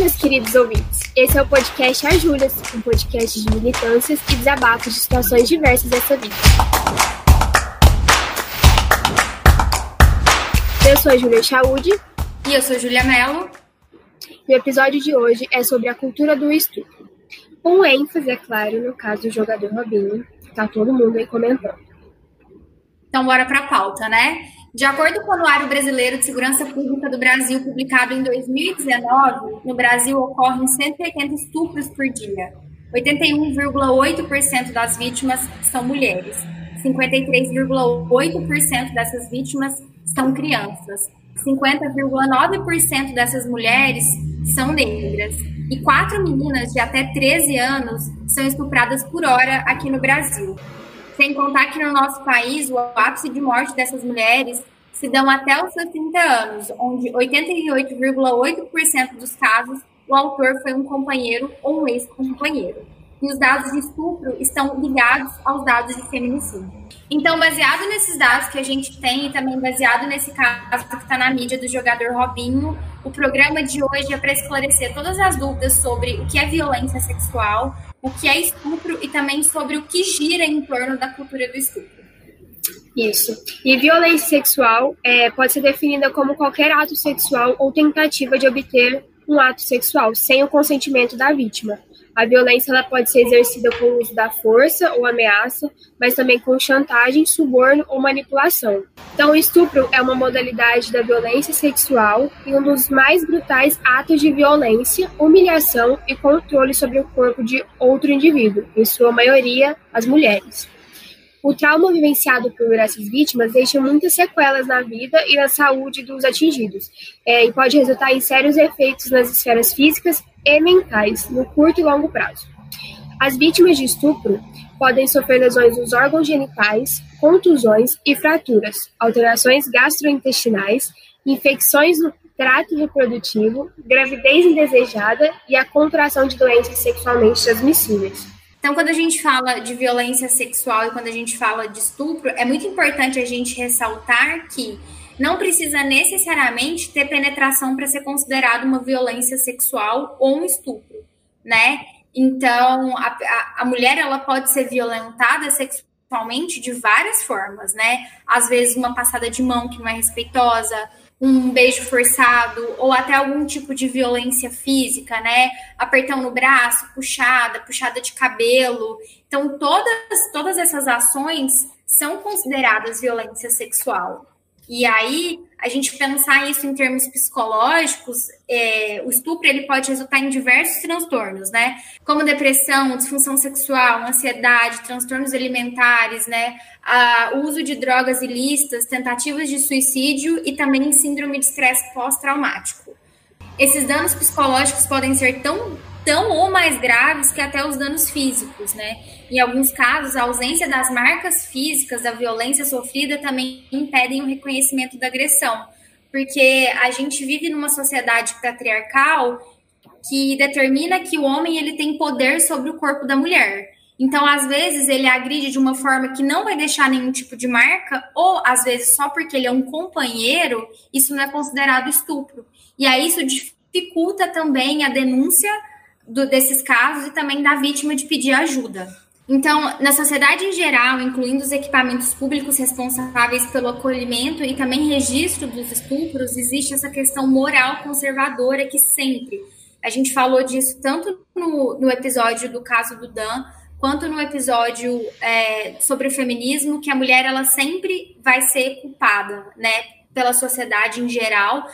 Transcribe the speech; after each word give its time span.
meus 0.00 0.16
queridos 0.16 0.54
ouvintes. 0.54 1.00
Esse 1.14 1.36
é 1.36 1.42
o 1.42 1.46
podcast 1.46 2.06
A 2.06 2.10
Júlias, 2.12 2.54
um 2.74 2.80
podcast 2.80 3.38
de 3.38 3.54
militâncias 3.54 4.18
e 4.30 4.36
desabafos 4.36 4.94
de 4.94 5.00
situações 5.00 5.46
diversas 5.46 5.90
dessa 5.90 6.16
vida. 6.16 6.34
Eu 10.88 10.96
sou 10.96 11.12
a 11.12 11.18
Júlia 11.18 11.42
Chaude. 11.42 11.90
E 12.48 12.54
eu 12.54 12.62
sou 12.62 12.78
Júlia 12.78 13.04
Mello. 13.04 13.50
E 14.48 14.54
o 14.54 14.56
episódio 14.56 14.98
de 15.02 15.14
hoje 15.14 15.46
é 15.52 15.62
sobre 15.62 15.90
a 15.90 15.94
cultura 15.94 16.34
do 16.34 16.50
estupro. 16.50 17.06
Com 17.62 17.84
ênfase, 17.84 18.30
é 18.30 18.36
claro, 18.36 18.82
no 18.82 18.94
caso 18.94 19.22
do 19.22 19.30
jogador 19.30 19.70
Robinho, 19.70 20.26
que 20.40 20.54
tá 20.54 20.66
todo 20.66 20.94
mundo 20.94 21.18
aí 21.18 21.26
comentando. 21.26 21.78
Então, 23.06 23.22
bora 23.26 23.44
pra 23.44 23.66
pauta, 23.66 24.08
né? 24.08 24.48
De 24.72 24.84
acordo 24.84 25.20
com 25.22 25.32
o 25.32 25.34
Anuário 25.34 25.68
Brasileiro 25.68 26.18
de 26.18 26.24
Segurança 26.24 26.64
Pública 26.64 27.10
do 27.10 27.18
Brasil, 27.18 27.60
publicado 27.60 28.14
em 28.14 28.22
2019, 28.22 29.62
no 29.64 29.74
Brasil 29.74 30.16
ocorrem 30.16 30.64
180 30.64 31.34
estupros 31.34 31.88
por 31.88 32.08
dia. 32.08 32.52
81,8% 32.94 34.72
das 34.72 34.96
vítimas 34.96 35.40
são 35.72 35.82
mulheres. 35.82 36.36
53,8% 36.84 38.94
dessas 38.94 39.28
vítimas 39.28 39.74
são 40.14 40.32
crianças. 40.32 41.00
50,9% 41.44 43.12
dessas 43.12 43.44
mulheres 43.46 44.04
são 44.54 44.70
negras. 44.72 45.34
E 45.68 45.80
quatro 45.82 46.22
meninas 46.22 46.72
de 46.72 46.78
até 46.78 47.12
13 47.12 47.58
anos 47.58 48.04
são 48.28 48.46
estupradas 48.46 49.02
por 49.04 49.24
hora 49.24 49.64
aqui 49.66 49.90
no 49.90 50.00
Brasil. 50.00 50.54
Sem 51.20 51.34
contar 51.34 51.66
que 51.66 51.78
no 51.78 51.92
nosso 51.92 52.24
país, 52.24 52.70
o 52.70 52.78
ápice 52.78 53.28
de 53.28 53.42
morte 53.42 53.76
dessas 53.76 54.02
mulheres 54.02 54.64
se 54.90 55.06
dão 55.06 55.28
até 55.28 55.62
os 55.62 55.70
seus 55.74 55.90
30 55.90 56.18
anos, 56.18 56.72
onde 56.78 57.12
88,8% 57.12 59.18
dos 59.18 59.36
casos 59.36 59.80
o 60.08 60.16
autor 60.16 60.62
foi 60.62 60.72
um 60.72 60.82
companheiro 60.82 61.52
ou 61.62 61.82
um 61.82 61.88
ex-companheiro. 61.88 62.86
E 63.20 63.30
os 63.30 63.38
dados 63.38 63.70
de 63.70 63.80
estupro 63.80 64.34
estão 64.40 64.80
ligados 64.80 65.30
aos 65.44 65.62
dados 65.62 65.94
de 65.94 66.08
feminicídio. 66.08 66.72
Então, 67.10 67.38
baseado 67.38 67.86
nesses 67.90 68.18
dados 68.18 68.48
que 68.48 68.58
a 68.58 68.62
gente 68.62 68.98
tem 68.98 69.26
e 69.26 69.30
também 69.30 69.60
baseado 69.60 70.06
nesse 70.06 70.32
caso 70.32 70.88
que 70.88 70.96
está 70.96 71.18
na 71.18 71.30
mídia 71.34 71.58
do 71.58 71.68
jogador 71.68 72.14
Robinho, 72.14 72.78
o 73.04 73.10
programa 73.10 73.62
de 73.62 73.84
hoje 73.84 74.10
é 74.10 74.16
para 74.16 74.32
esclarecer 74.32 74.94
todas 74.94 75.20
as 75.20 75.36
dúvidas 75.36 75.74
sobre 75.74 76.14
o 76.14 76.26
que 76.26 76.38
é 76.38 76.46
violência 76.46 76.98
sexual, 76.98 77.74
o 78.02 78.10
que 78.10 78.28
é 78.28 78.40
estupro 78.40 78.98
e 79.02 79.08
também 79.08 79.42
sobre 79.42 79.76
o 79.76 79.82
que 79.82 80.02
gira 80.02 80.44
em 80.44 80.62
torno 80.62 80.96
da 80.98 81.08
cultura 81.08 81.48
do 81.48 81.56
estupro. 81.56 82.00
Isso. 82.96 83.36
E 83.64 83.76
violência 83.76 84.28
sexual 84.28 84.96
é, 85.04 85.30
pode 85.30 85.52
ser 85.52 85.60
definida 85.60 86.10
como 86.10 86.34
qualquer 86.34 86.70
ato 86.72 86.96
sexual 86.96 87.56
ou 87.58 87.72
tentativa 87.72 88.38
de 88.38 88.46
obter 88.46 89.04
um 89.28 89.38
ato 89.40 89.62
sexual 89.62 90.14
sem 90.14 90.42
o 90.42 90.48
consentimento 90.48 91.16
da 91.16 91.32
vítima. 91.32 91.78
A 92.14 92.26
violência 92.26 92.72
ela 92.72 92.82
pode 92.82 93.10
ser 93.10 93.22
exercida 93.22 93.70
com 93.78 93.84
o 93.84 94.00
uso 94.00 94.14
da 94.14 94.30
força 94.30 94.92
ou 94.94 95.06
ameaça, 95.06 95.70
mas 95.98 96.14
também 96.14 96.38
com 96.38 96.58
chantagem, 96.58 97.24
suborno 97.24 97.84
ou 97.88 98.00
manipulação. 98.00 98.82
Então, 99.14 99.30
o 99.30 99.36
estupro 99.36 99.88
é 99.92 100.02
uma 100.02 100.14
modalidade 100.14 100.92
da 100.92 101.02
violência 101.02 101.54
sexual 101.54 102.30
e 102.44 102.54
um 102.54 102.62
dos 102.62 102.88
mais 102.88 103.24
brutais 103.24 103.78
atos 103.84 104.20
de 104.20 104.32
violência, 104.32 105.10
humilhação 105.18 105.98
e 106.08 106.16
controle 106.16 106.74
sobre 106.74 106.98
o 106.98 107.04
corpo 107.04 107.44
de 107.44 107.64
outro 107.78 108.10
indivíduo, 108.10 108.66
em 108.76 108.84
sua 108.84 109.12
maioria, 109.12 109.76
as 109.92 110.06
mulheres. 110.06 110.68
O 111.42 111.54
trauma 111.54 111.90
vivenciado 111.90 112.50
por 112.50 112.74
essas 112.74 113.08
vítimas 113.08 113.52
deixa 113.52 113.80
muitas 113.80 114.12
sequelas 114.12 114.66
na 114.66 114.82
vida 114.82 115.18
e 115.26 115.36
na 115.36 115.48
saúde 115.48 116.02
dos 116.02 116.22
atingidos, 116.22 116.90
é, 117.24 117.46
e 117.46 117.52
pode 117.52 117.78
resultar 117.78 118.12
em 118.12 118.20
sérios 118.20 118.58
efeitos 118.58 119.10
nas 119.10 119.30
esferas 119.30 119.72
físicas 119.72 120.22
e 120.44 120.60
mentais, 120.60 121.28
no 121.28 121.44
curto 121.44 121.80
e 121.80 121.84
longo 121.84 122.08
prazo. 122.08 122.46
As 123.20 123.36
vítimas 123.36 123.76
de 123.76 123.84
estupro 123.84 124.40
podem 124.78 125.06
sofrer 125.06 125.38
lesões 125.38 125.76
nos 125.76 125.92
órgãos 125.92 126.26
genitais, 126.26 127.02
contusões 127.20 127.92
e 128.06 128.16
fraturas, 128.16 128.90
alterações 128.98 129.68
gastrointestinais, 129.68 130.90
infecções 131.26 131.98
no 131.98 132.12
trato 132.36 132.74
reprodutivo, 132.74 133.70
gravidez 133.84 134.46
indesejada 134.46 135.30
e 135.46 135.54
a 135.54 135.64
contração 135.66 136.26
de 136.26 136.38
doenças 136.38 136.78
sexualmente 136.78 137.44
transmissíveis. 137.44 138.26
Então, 138.58 138.72
quando 138.72 138.88
a 138.88 138.94
gente 138.94 139.20
fala 139.20 139.58
de 139.58 139.74
violência 139.74 140.28
sexual 140.28 140.86
e 140.86 140.90
quando 140.90 141.08
a 141.08 141.12
gente 141.12 141.36
fala 141.36 141.66
de 141.66 141.78
estupro, 141.78 142.30
é 142.30 142.44
muito 142.46 142.66
importante 142.66 143.18
a 143.18 143.24
gente 143.26 143.54
ressaltar 143.56 144.48
que 144.48 144.78
não 145.20 145.36
precisa 145.36 145.82
necessariamente 145.82 146.90
ter 146.90 147.06
penetração 147.06 147.76
para 147.76 147.86
ser 147.86 148.00
considerado 148.00 148.64
uma 148.64 148.78
violência 148.78 149.36
sexual 149.36 150.16
ou 150.18 150.38
um 150.38 150.44
estupro, 150.46 151.04
né? 151.44 151.84
Então, 152.14 152.96
a, 152.96 153.06
a, 153.06 153.54
a 153.58 153.64
mulher 153.66 153.98
ela 153.98 154.18
pode 154.18 154.50
ser 154.50 154.64
violentada 154.64 155.50
sexualmente 155.50 156.58
de 156.58 156.72
várias 156.72 157.22
formas, 157.22 157.74
né? 157.74 158.10
Às 158.26 158.48
vezes 158.48 158.76
uma 158.76 158.94
passada 158.94 159.28
de 159.28 159.42
mão 159.42 159.68
que 159.68 159.78
não 159.78 159.88
é 159.88 159.92
respeitosa, 159.92 160.90
um 161.20 161.50
beijo 161.50 161.84
forçado 161.84 162.76
ou 162.78 162.90
até 162.90 163.12
algum 163.12 163.44
tipo 163.44 163.74
de 163.74 163.88
violência 163.88 164.50
física, 164.50 165.20
né? 165.20 165.50
Apertão 165.76 166.22
no 166.22 166.30
braço, 166.30 166.94
puxada, 166.94 167.60
puxada 167.60 168.00
de 168.00 168.14
cabelo. 168.14 168.96
Então, 169.28 169.58
todas, 169.58 170.32
todas 170.32 170.56
essas 170.56 170.88
ações 170.88 171.52
são 171.86 172.16
consideradas 172.22 173.02
violência 173.02 173.50
sexual. 173.50 174.29
E 174.72 174.86
aí, 174.86 175.40
a 175.58 175.68
gente 175.68 175.98
pensar 175.98 176.48
isso 176.48 176.64
em 176.64 176.72
termos 176.76 177.08
psicológicos, 177.08 178.28
é, 178.48 179.02
o 179.04 179.10
estupro 179.10 179.48
ele 179.48 179.62
pode 179.62 179.88
resultar 179.88 180.20
em 180.20 180.28
diversos 180.28 180.80
transtornos, 180.80 181.50
né? 181.50 181.76
Como 182.04 182.22
depressão, 182.22 182.96
disfunção 182.96 183.36
sexual, 183.36 184.04
ansiedade, 184.04 184.82
transtornos 184.82 185.34
alimentares, 185.34 186.28
né? 186.28 186.56
O 187.34 187.38
uso 187.48 187.64
de 187.64 187.74
drogas 187.74 188.22
ilícitas, 188.22 188.86
tentativas 188.86 189.48
de 189.48 189.58
suicídio 189.58 190.40
e 190.46 190.52
também 190.52 190.92
síndrome 190.92 191.40
de 191.40 191.46
estresse 191.46 191.92
pós-traumático. 191.92 192.94
Esses 193.58 193.84
danos 193.88 194.14
psicológicos 194.14 194.86
podem 194.86 195.16
ser 195.16 195.42
tão 195.42 195.76
tão 196.04 196.30
ou 196.30 196.50
mais 196.50 196.80
graves 196.80 197.32
que 197.32 197.40
até 197.40 197.66
os 197.66 197.76
danos 197.76 198.10
físicos, 198.10 198.74
né? 198.74 198.98
Em 199.30 199.38
alguns 199.38 199.70
casos, 199.70 200.16
a 200.16 200.22
ausência 200.22 200.68
das 200.68 200.90
marcas 200.90 201.46
físicas 201.46 202.02
da 202.02 202.12
violência 202.12 202.64
sofrida 202.64 203.18
também 203.18 203.64
impedem 203.70 204.22
o 204.22 204.26
reconhecimento 204.26 204.98
da 204.98 205.06
agressão, 205.06 205.66
porque 206.10 206.68
a 206.82 206.90
gente 206.90 207.24
vive 207.24 207.48
numa 207.48 207.68
sociedade 207.68 208.34
patriarcal 208.42 209.38
que 210.08 210.36
determina 210.36 211.00
que 211.00 211.18
o 211.18 211.22
homem 211.22 211.58
ele 211.58 211.76
tem 211.76 211.96
poder 211.96 212.40
sobre 212.40 212.70
o 212.70 212.74
corpo 212.74 213.06
da 213.06 213.14
mulher. 213.14 213.70
Então, 213.98 214.24
às 214.24 214.46
vezes, 214.46 214.88
ele 214.88 215.06
agride 215.06 215.50
de 215.50 215.58
uma 215.58 215.74
forma 215.74 216.14
que 216.14 216.22
não 216.22 216.42
vai 216.42 216.56
deixar 216.56 216.88
nenhum 216.88 217.12
tipo 217.12 217.36
de 217.36 217.46
marca, 217.46 218.02
ou 218.14 218.40
às 218.46 218.64
vezes 218.64 218.96
só 218.96 219.10
porque 219.10 219.36
ele 219.36 219.46
é 219.46 219.52
um 219.52 219.62
companheiro, 219.62 220.66
isso 220.92 221.14
não 221.14 221.22
é 221.22 221.30
considerado 221.30 221.88
estupro. 221.90 222.46
E 222.78 222.86
aí 222.86 223.06
isso 223.06 223.22
dificulta 223.22 224.26
também 224.28 224.84
a 224.84 224.88
denúncia 224.88 225.52
do, 226.10 226.28
desses 226.28 226.62
casos 226.62 227.06
e 227.06 227.10
também 227.12 227.42
da 227.42 227.56
vítima 227.56 227.94
de 227.94 228.06
pedir 228.06 228.32
ajuda. 228.32 228.88
Então, 229.28 229.78
na 229.78 229.92
sociedade 229.92 230.44
em 230.44 230.52
geral, 230.52 231.00
incluindo 231.00 231.44
os 231.44 231.52
equipamentos 231.52 232.12
públicos 232.12 232.58
responsáveis 232.58 233.46
pelo 233.46 233.68
acolhimento 233.68 234.42
e 234.42 234.56
também 234.56 234.88
registro 234.88 235.46
dos 235.46 235.70
estupros, 235.70 236.36
existe 236.36 236.74
essa 236.74 236.90
questão 236.90 237.28
moral 237.28 237.84
conservadora 237.84 238.66
que 238.66 238.78
sempre. 238.78 239.40
A 239.84 239.88
gente 239.88 240.12
falou 240.12 240.42
disso 240.42 240.80
tanto 240.82 241.24
no, 241.34 241.78
no 241.78 241.88
episódio 241.88 242.50
do 242.50 242.60
caso 242.60 242.98
do 242.98 243.06
Dan, 243.06 243.44
quanto 243.78 244.08
no 244.08 244.20
episódio 244.20 245.00
é, 245.20 245.76
sobre 245.80 246.08
o 246.08 246.10
feminismo, 246.10 246.80
que 246.80 246.90
a 246.90 246.94
mulher 246.96 247.24
ela 247.24 247.44
sempre 247.44 248.18
vai 248.22 248.42
ser 248.42 248.80
culpada, 248.82 249.46
né, 249.56 249.70
pela 250.12 250.32
sociedade 250.32 251.00
em 251.00 251.08
geral, 251.08 251.66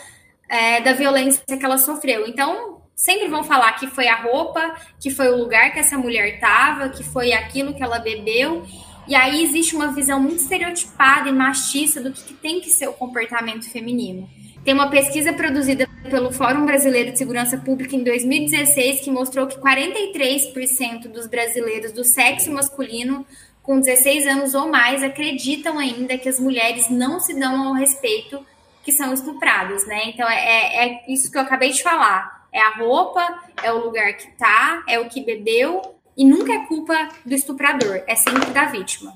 é, 0.47 0.83
da 0.83 0.93
violência 0.93 1.43
que 1.47 1.65
ela 1.65 1.79
sofreu. 1.79 2.27
Então, 2.29 2.83
sempre 2.97 3.29
vão 3.29 3.45
falar 3.45 3.75
que 3.75 3.87
foi 3.87 4.09
a 4.09 4.17
roupa, 4.17 4.75
que 4.99 5.11
foi 5.11 5.29
o 5.29 5.37
lugar 5.37 5.71
que 5.73 5.79
essa 5.79 5.99
mulher 5.99 6.35
estava, 6.35 6.89
que 6.89 7.05
foi 7.05 7.35
aquilo 7.35 7.75
que 7.75 7.83
ela 7.83 7.99
bebeu. 7.99 8.67
E 9.07 9.15
aí 9.15 9.45
existe 9.45 9.77
uma 9.77 9.93
visão 9.93 10.19
muito 10.19 10.41
estereotipada 10.41 11.29
e 11.29 11.33
machista 11.33 12.01
do 12.01 12.11
que 12.11 12.33
tem 12.33 12.61
que 12.61 12.71
ser 12.71 12.89
o 12.89 12.95
comportamento 12.95 13.71
feminino. 13.71 14.29
Tem 14.65 14.75
uma 14.75 14.91
pesquisa 14.91 15.33
produzida 15.33 15.87
pelo 16.11 16.33
Fórum 16.33 16.65
Brasileiro 16.65 17.13
de 17.13 17.19
Segurança 17.19 17.59
Pública 17.59 17.95
em 17.95 18.03
2016 18.03 19.01
que 19.01 19.11
mostrou 19.11 19.47
que 19.47 19.59
43% 19.59 21.09
dos 21.09 21.29
brasileiros 21.29 21.93
do 21.93 22.03
sexo 22.03 22.51
masculino 22.51 23.25
com 23.63 23.79
16 23.79 24.27
anos 24.27 24.55
ou 24.55 24.69
mais 24.69 25.05
acreditam 25.05 25.79
ainda 25.79 26.19
que 26.19 26.29
as 26.29 26.41
mulheres 26.41 26.89
não 26.89 27.21
se 27.21 27.39
dão 27.39 27.69
ao 27.69 27.75
respeito 27.75 28.45
que 28.83 28.91
são 28.91 29.13
estupradas, 29.13 29.87
né? 29.87 30.07
Então 30.07 30.29
é, 30.29 30.35
é, 30.35 30.87
é 30.87 31.13
isso 31.13 31.31
que 31.31 31.37
eu 31.37 31.43
acabei 31.43 31.71
de 31.71 31.83
falar 31.83 32.36
é 32.57 32.61
a 32.61 32.71
roupa, 32.71 33.23
é 33.63 33.71
o 33.71 33.85
lugar 33.85 34.15
que 34.15 34.29
tá, 34.39 34.83
é 34.89 34.99
o 34.99 35.11
que 35.11 35.23
bebeu, 35.23 35.83
e 36.17 36.25
nunca 36.25 36.55
é 36.55 36.65
culpa 36.65 37.11
do 37.25 37.35
estuprador, 37.35 38.03
é 38.07 38.17
sempre 38.17 38.51
da 38.51 38.65
vítima. 38.65 39.13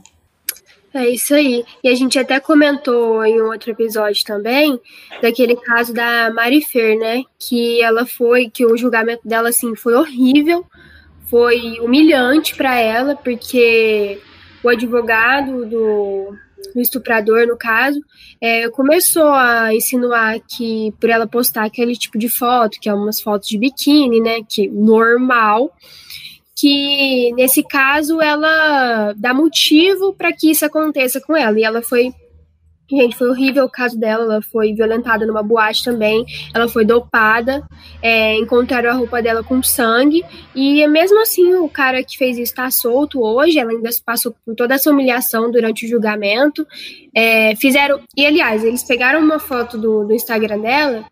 É 0.92 1.08
isso 1.08 1.34
aí. 1.34 1.64
E 1.82 1.88
a 1.88 1.94
gente 1.94 2.18
até 2.18 2.38
comentou 2.38 3.24
em 3.24 3.40
um 3.40 3.46
outro 3.46 3.70
episódio 3.70 4.24
também 4.24 4.78
daquele 5.22 5.56
caso 5.56 5.94
da 5.94 6.30
Mari 6.34 6.60
Fer, 6.60 6.98
né? 6.98 7.22
Que 7.38 7.80
ela 7.80 8.04
foi, 8.04 8.50
que 8.50 8.66
o 8.66 8.76
julgamento 8.76 9.26
dela 9.26 9.48
assim 9.48 9.74
foi 9.74 9.94
horrível, 9.94 10.66
foi 11.30 11.78
humilhante 11.80 12.54
para 12.56 12.78
ela, 12.78 13.16
porque 13.16 14.20
o 14.62 14.68
advogado 14.68 15.64
do, 15.64 16.36
do 16.74 16.80
estuprador, 16.80 17.46
no 17.46 17.56
caso, 17.56 18.00
é, 18.40 18.68
começou 18.70 19.28
a 19.28 19.74
insinuar 19.74 20.38
que 20.40 20.92
por 21.00 21.10
ela 21.10 21.26
postar 21.26 21.64
aquele 21.64 21.96
tipo 21.96 22.18
de 22.18 22.28
foto, 22.28 22.78
que 22.80 22.88
é 22.88 22.94
umas 22.94 23.20
fotos 23.20 23.48
de 23.48 23.58
biquíni, 23.58 24.20
né? 24.20 24.40
Que 24.48 24.68
normal 24.68 25.72
que 26.60 27.32
nesse 27.32 27.62
caso 27.62 28.20
ela 28.20 29.14
dá 29.16 29.32
motivo 29.32 30.12
para 30.12 30.30
que 30.30 30.50
isso 30.50 30.66
aconteça 30.66 31.18
com 31.18 31.34
ela. 31.34 31.58
E 31.58 31.64
ela 31.64 31.80
foi 31.80 32.12
Gente, 32.90 33.16
foi 33.16 33.28
horrível 33.28 33.64
o 33.64 33.70
caso 33.70 33.98
dela. 33.98 34.24
Ela 34.24 34.42
foi 34.42 34.72
violentada 34.72 35.24
numa 35.24 35.42
boate 35.42 35.84
também. 35.84 36.24
Ela 36.52 36.68
foi 36.68 36.84
dopada. 36.84 37.62
É, 38.02 38.36
encontraram 38.36 38.90
a 38.90 38.94
roupa 38.94 39.22
dela 39.22 39.44
com 39.44 39.62
sangue. 39.62 40.24
E 40.54 40.86
mesmo 40.88 41.20
assim, 41.22 41.54
o 41.54 41.68
cara 41.68 42.02
que 42.02 42.18
fez 42.18 42.36
isso 42.36 42.52
está 42.52 42.70
solto 42.70 43.22
hoje. 43.22 43.58
Ela 43.58 43.70
ainda 43.70 43.90
passou 44.04 44.34
por 44.44 44.54
toda 44.56 44.74
essa 44.74 44.90
humilhação 44.90 45.50
durante 45.50 45.86
o 45.86 45.88
julgamento. 45.88 46.66
É, 47.14 47.54
fizeram. 47.56 48.00
E 48.16 48.26
aliás, 48.26 48.64
eles 48.64 48.82
pegaram 48.82 49.20
uma 49.20 49.38
foto 49.38 49.78
do, 49.78 50.04
do 50.04 50.12
Instagram 50.12 50.58
dela. 50.58 51.04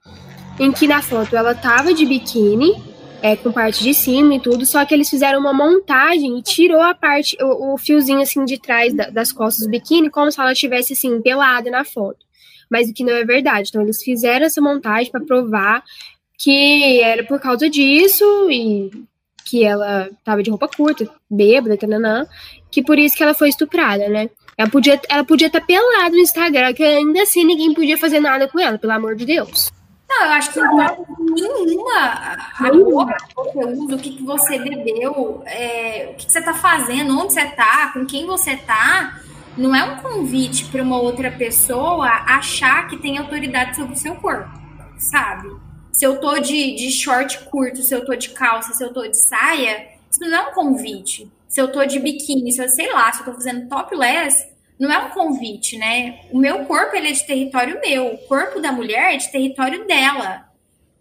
Em 0.59 0.73
que 0.73 0.89
na 0.89 1.01
foto 1.01 1.37
ela 1.37 1.55
tava 1.55 1.95
de 1.95 2.05
biquíni 2.05 2.88
é, 3.23 3.37
com 3.37 3.51
parte 3.51 3.83
de 3.83 3.93
cima 3.93 4.35
e 4.35 4.41
tudo, 4.41 4.65
só 4.65 4.85
que 4.85 4.95
eles 4.95 5.11
fizeram 5.11 5.41
uma 5.41 5.53
montagem 5.53 6.39
e 6.39 6.43
tirou 6.43 6.81
a 6.81 6.95
parte, 6.95 7.37
o, 7.41 7.75
o 7.75 7.79
fiozinho 7.79 8.21
assim 8.21 8.45
de 8.45 8.59
trás 8.59 8.95
da, 8.95 9.11
das 9.11 9.33
costas 9.33 9.67
do 9.67 9.71
biquíni, 9.71 10.11
como 10.11 10.31
se 10.31 10.41
ela 10.41 10.53
estivesse 10.53 10.93
assim, 10.93 11.21
pelada 11.21 11.71
na 11.71 11.85
foto. 11.85 12.27
Mas 12.71 12.89
o 12.89 12.95
que 12.95 13.03
não 13.03 13.13
é 13.13 13.25
verdade. 13.25 13.71
Então 13.71 13.83
eles 13.83 14.03
fizeram 14.03 14.47
essa 14.47 14.61
montagem 14.61 15.11
para 15.11 15.25
provar 15.25 15.83
que 16.37 17.01
era 17.01 17.25
por 17.25 17.41
causa 17.41 17.69
disso 17.69 18.25
e 18.51 18.91
que 19.45 19.65
ela 19.65 20.11
tava 20.23 20.43
de 20.43 20.51
roupa 20.51 20.69
curta, 20.69 21.09
bêbada, 21.29 21.77
tananã, 21.77 22.27
que 22.71 22.83
por 22.83 22.99
isso 22.99 23.17
que 23.17 23.23
ela 23.23 23.35
foi 23.35 23.49
estuprada, 23.49 24.09
né? 24.09 24.29
Ela 24.57 24.69
podia 24.69 25.01
ela 25.09 25.25
podia 25.25 25.47
estar 25.47 25.61
tá 25.61 25.67
pelada 25.67 26.11
no 26.11 26.19
Instagram, 26.19 26.75
que 26.75 26.83
ainda 26.83 27.23
assim 27.23 27.45
ninguém 27.45 27.73
podia 27.73 27.97
fazer 27.97 28.21
nada 28.21 28.47
com 28.47 28.61
ela, 28.61 28.79
pelo 28.79 28.93
amor 28.93 29.17
de 29.17 29.25
Deus. 29.25 29.73
Não, 30.09 30.25
eu 30.25 30.33
acho 30.33 30.53
que 30.53 30.61
não 30.61 30.83
é 30.83 30.97
nenhuma 31.35 31.93
a 31.93 32.69
roupa 32.73 33.15
que 33.15 33.35
você 33.35 33.65
usa, 33.67 33.95
o 33.95 33.99
que, 33.99 34.17
que 34.17 34.23
você 34.25 34.59
bebeu, 34.59 35.43
é, 35.45 36.09
o 36.11 36.15
que, 36.15 36.27
que 36.27 36.33
você 36.33 36.39
está 36.39 36.55
fazendo, 36.55 37.19
onde 37.19 37.35
você 37.35 37.43
está, 37.43 37.93
com 37.93 38.07
quem 38.07 38.27
você 38.27 38.53
está, 38.53 39.21
não 39.57 39.75
é 39.75 39.85
um 39.85 39.97
convite 39.99 40.65
para 40.67 40.83
uma 40.83 40.99
outra 40.99 41.31
pessoa 41.31 42.09
achar 42.09 42.89
que 42.89 42.97
tem 42.97 43.19
autoridade 43.19 43.77
sobre 43.77 43.95
o 43.95 43.99
seu 43.99 44.15
corpo, 44.17 44.51
sabe? 44.97 45.49
Se 45.93 46.07
eu 46.07 46.21
tô 46.21 46.39
de, 46.39 46.75
de 46.75 46.91
short 46.91 47.39
curto, 47.47 47.83
se 47.83 47.95
eu 47.95 48.05
tô 48.05 48.15
de 48.15 48.31
calça, 48.31 48.73
se 48.73 48.83
eu 48.83 48.93
tô 48.93 49.07
de 49.07 49.17
saia, 49.17 49.89
isso 50.11 50.21
não 50.21 50.35
é 50.35 50.49
um 50.49 50.55
convite. 50.55 51.31
Se 51.49 51.61
eu 51.61 51.73
tô 51.73 51.85
de 51.85 51.99
biquíni, 51.99 52.53
se 52.53 52.63
eu 52.63 52.69
sei 52.69 52.93
lá, 52.93 53.13
se 53.13 53.21
eu 53.21 53.27
tô 53.27 53.33
fazendo 53.33 53.69
topless, 53.69 54.48
não 54.79 54.91
é 54.91 54.99
um 54.99 55.11
convite, 55.11 55.77
né? 55.77 56.21
O 56.31 56.39
meu 56.39 56.65
corpo 56.65 56.95
ele 56.95 57.09
é 57.09 57.13
de 57.13 57.27
território 57.27 57.81
meu, 57.81 58.15
o 58.15 58.19
corpo 58.27 58.61
da 58.61 58.71
mulher 58.71 59.15
é 59.15 59.17
de 59.17 59.31
território 59.31 59.87
dela. 59.87 60.47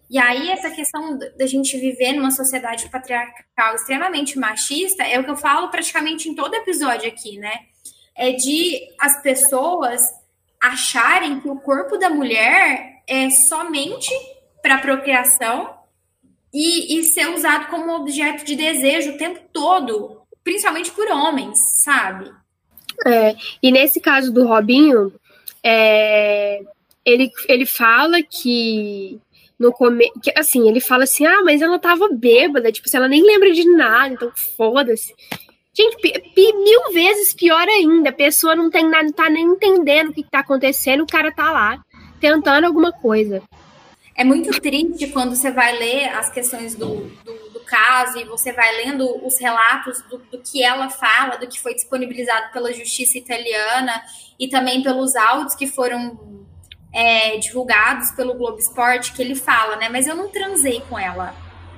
E 0.09 0.17
aí, 0.17 0.49
essa 0.49 0.71
questão 0.71 1.17
da 1.17 1.45
gente 1.45 1.77
viver 1.77 2.13
numa 2.13 2.31
sociedade 2.31 2.89
patriarcal 2.89 3.75
extremamente 3.75 4.39
machista 4.39 5.03
é 5.03 5.19
o 5.19 5.23
que 5.23 5.29
eu 5.29 5.35
falo 5.35 5.67
praticamente 5.69 6.29
em 6.29 6.35
todo 6.35 6.55
episódio 6.55 7.07
aqui, 7.09 7.37
né? 7.37 7.53
É 8.15 8.31
de 8.31 8.79
as 8.99 9.21
pessoas 9.21 10.01
acharem 10.61 11.41
que 11.41 11.49
o 11.49 11.59
corpo 11.59 11.97
da 11.97 12.09
mulher 12.09 13.03
é 13.05 13.29
somente 13.29 14.09
para 14.61 14.79
procriação 14.79 15.77
e, 16.53 16.97
e 16.97 17.03
ser 17.03 17.29
usado 17.29 17.67
como 17.67 17.93
objeto 17.93 18.45
de 18.45 18.55
desejo 18.55 19.11
o 19.11 19.17
tempo 19.17 19.41
todo, 19.51 20.21
principalmente 20.43 20.89
por 20.91 21.07
homens, 21.09 21.59
sabe? 21.83 22.31
É, 23.05 23.35
e 23.61 23.71
nesse 23.71 23.99
caso 23.99 24.31
do 24.31 24.45
Robinho, 24.45 25.13
é, 25.63 26.61
ele, 27.05 27.31
ele 27.47 27.65
fala 27.65 28.21
que 28.21 29.19
no 29.59 29.71
começo. 29.71 30.11
Assim, 30.35 30.67
ele 30.67 30.79
fala 30.79 31.03
assim: 31.03 31.25
ah, 31.25 31.41
mas 31.43 31.61
ela 31.61 31.79
tava 31.79 32.09
bêbada, 32.11 32.71
tipo, 32.71 32.87
se 32.87 32.95
ela 32.95 33.07
nem 33.07 33.23
lembra 33.23 33.51
de 33.51 33.65
nada, 33.69 34.13
então 34.13 34.31
foda-se. 34.55 35.13
Gente, 35.73 35.95
mil 36.35 36.91
vezes 36.91 37.35
pior 37.35 37.67
ainda. 37.67 38.09
A 38.09 38.13
pessoa 38.13 38.55
não 38.55 38.69
tem 38.69 38.89
nada, 38.89 39.03
não 39.03 39.11
tá 39.11 39.29
nem 39.29 39.45
entendendo 39.45 40.09
o 40.09 40.13
que, 40.13 40.23
que 40.23 40.31
tá 40.31 40.39
acontecendo, 40.39 41.03
o 41.03 41.07
cara 41.07 41.31
tá 41.31 41.51
lá 41.51 41.79
tentando 42.19 42.65
alguma 42.65 42.91
coisa. 42.91 43.43
É 44.17 44.23
muito 44.23 44.49
triste 44.59 45.07
quando 45.09 45.35
você 45.35 45.51
vai 45.51 45.77
ler 45.77 46.09
as 46.09 46.31
questões 46.31 46.73
do, 46.73 47.05
do 47.53 47.59
caso 47.59 48.17
e 48.17 48.23
você 48.23 48.51
vai 48.51 48.75
lendo 48.77 49.23
os 49.23 49.39
relatos 49.39 50.01
do, 50.09 50.17
do, 50.17 50.39
que 50.39 50.63
ela 50.63 50.89
fala, 50.89 51.37
do 51.37 51.47
que 51.47 51.61
foi 51.61 51.75
disponibilizado 51.75 52.51
pela 52.51 52.73
justiça 52.73 53.19
italiana 53.19 54.01
e 54.39 54.47
também 54.47 54.81
pelos 54.81 55.15
áudios 55.15 55.53
que 55.53 55.67
foram 55.67 56.45
é, 56.91 57.37
divulgados 57.37 58.09
pelo 58.13 58.33
Globo 58.33 58.57
Esporte, 58.57 59.13
que 59.13 59.21
ele 59.21 59.35
fala, 59.35 59.75
né? 59.75 59.87
Mas 59.87 60.07
eu 60.07 60.15
não 60.15 60.29
transei 60.29 60.81
com 60.89 60.97
ela. 60.97 61.35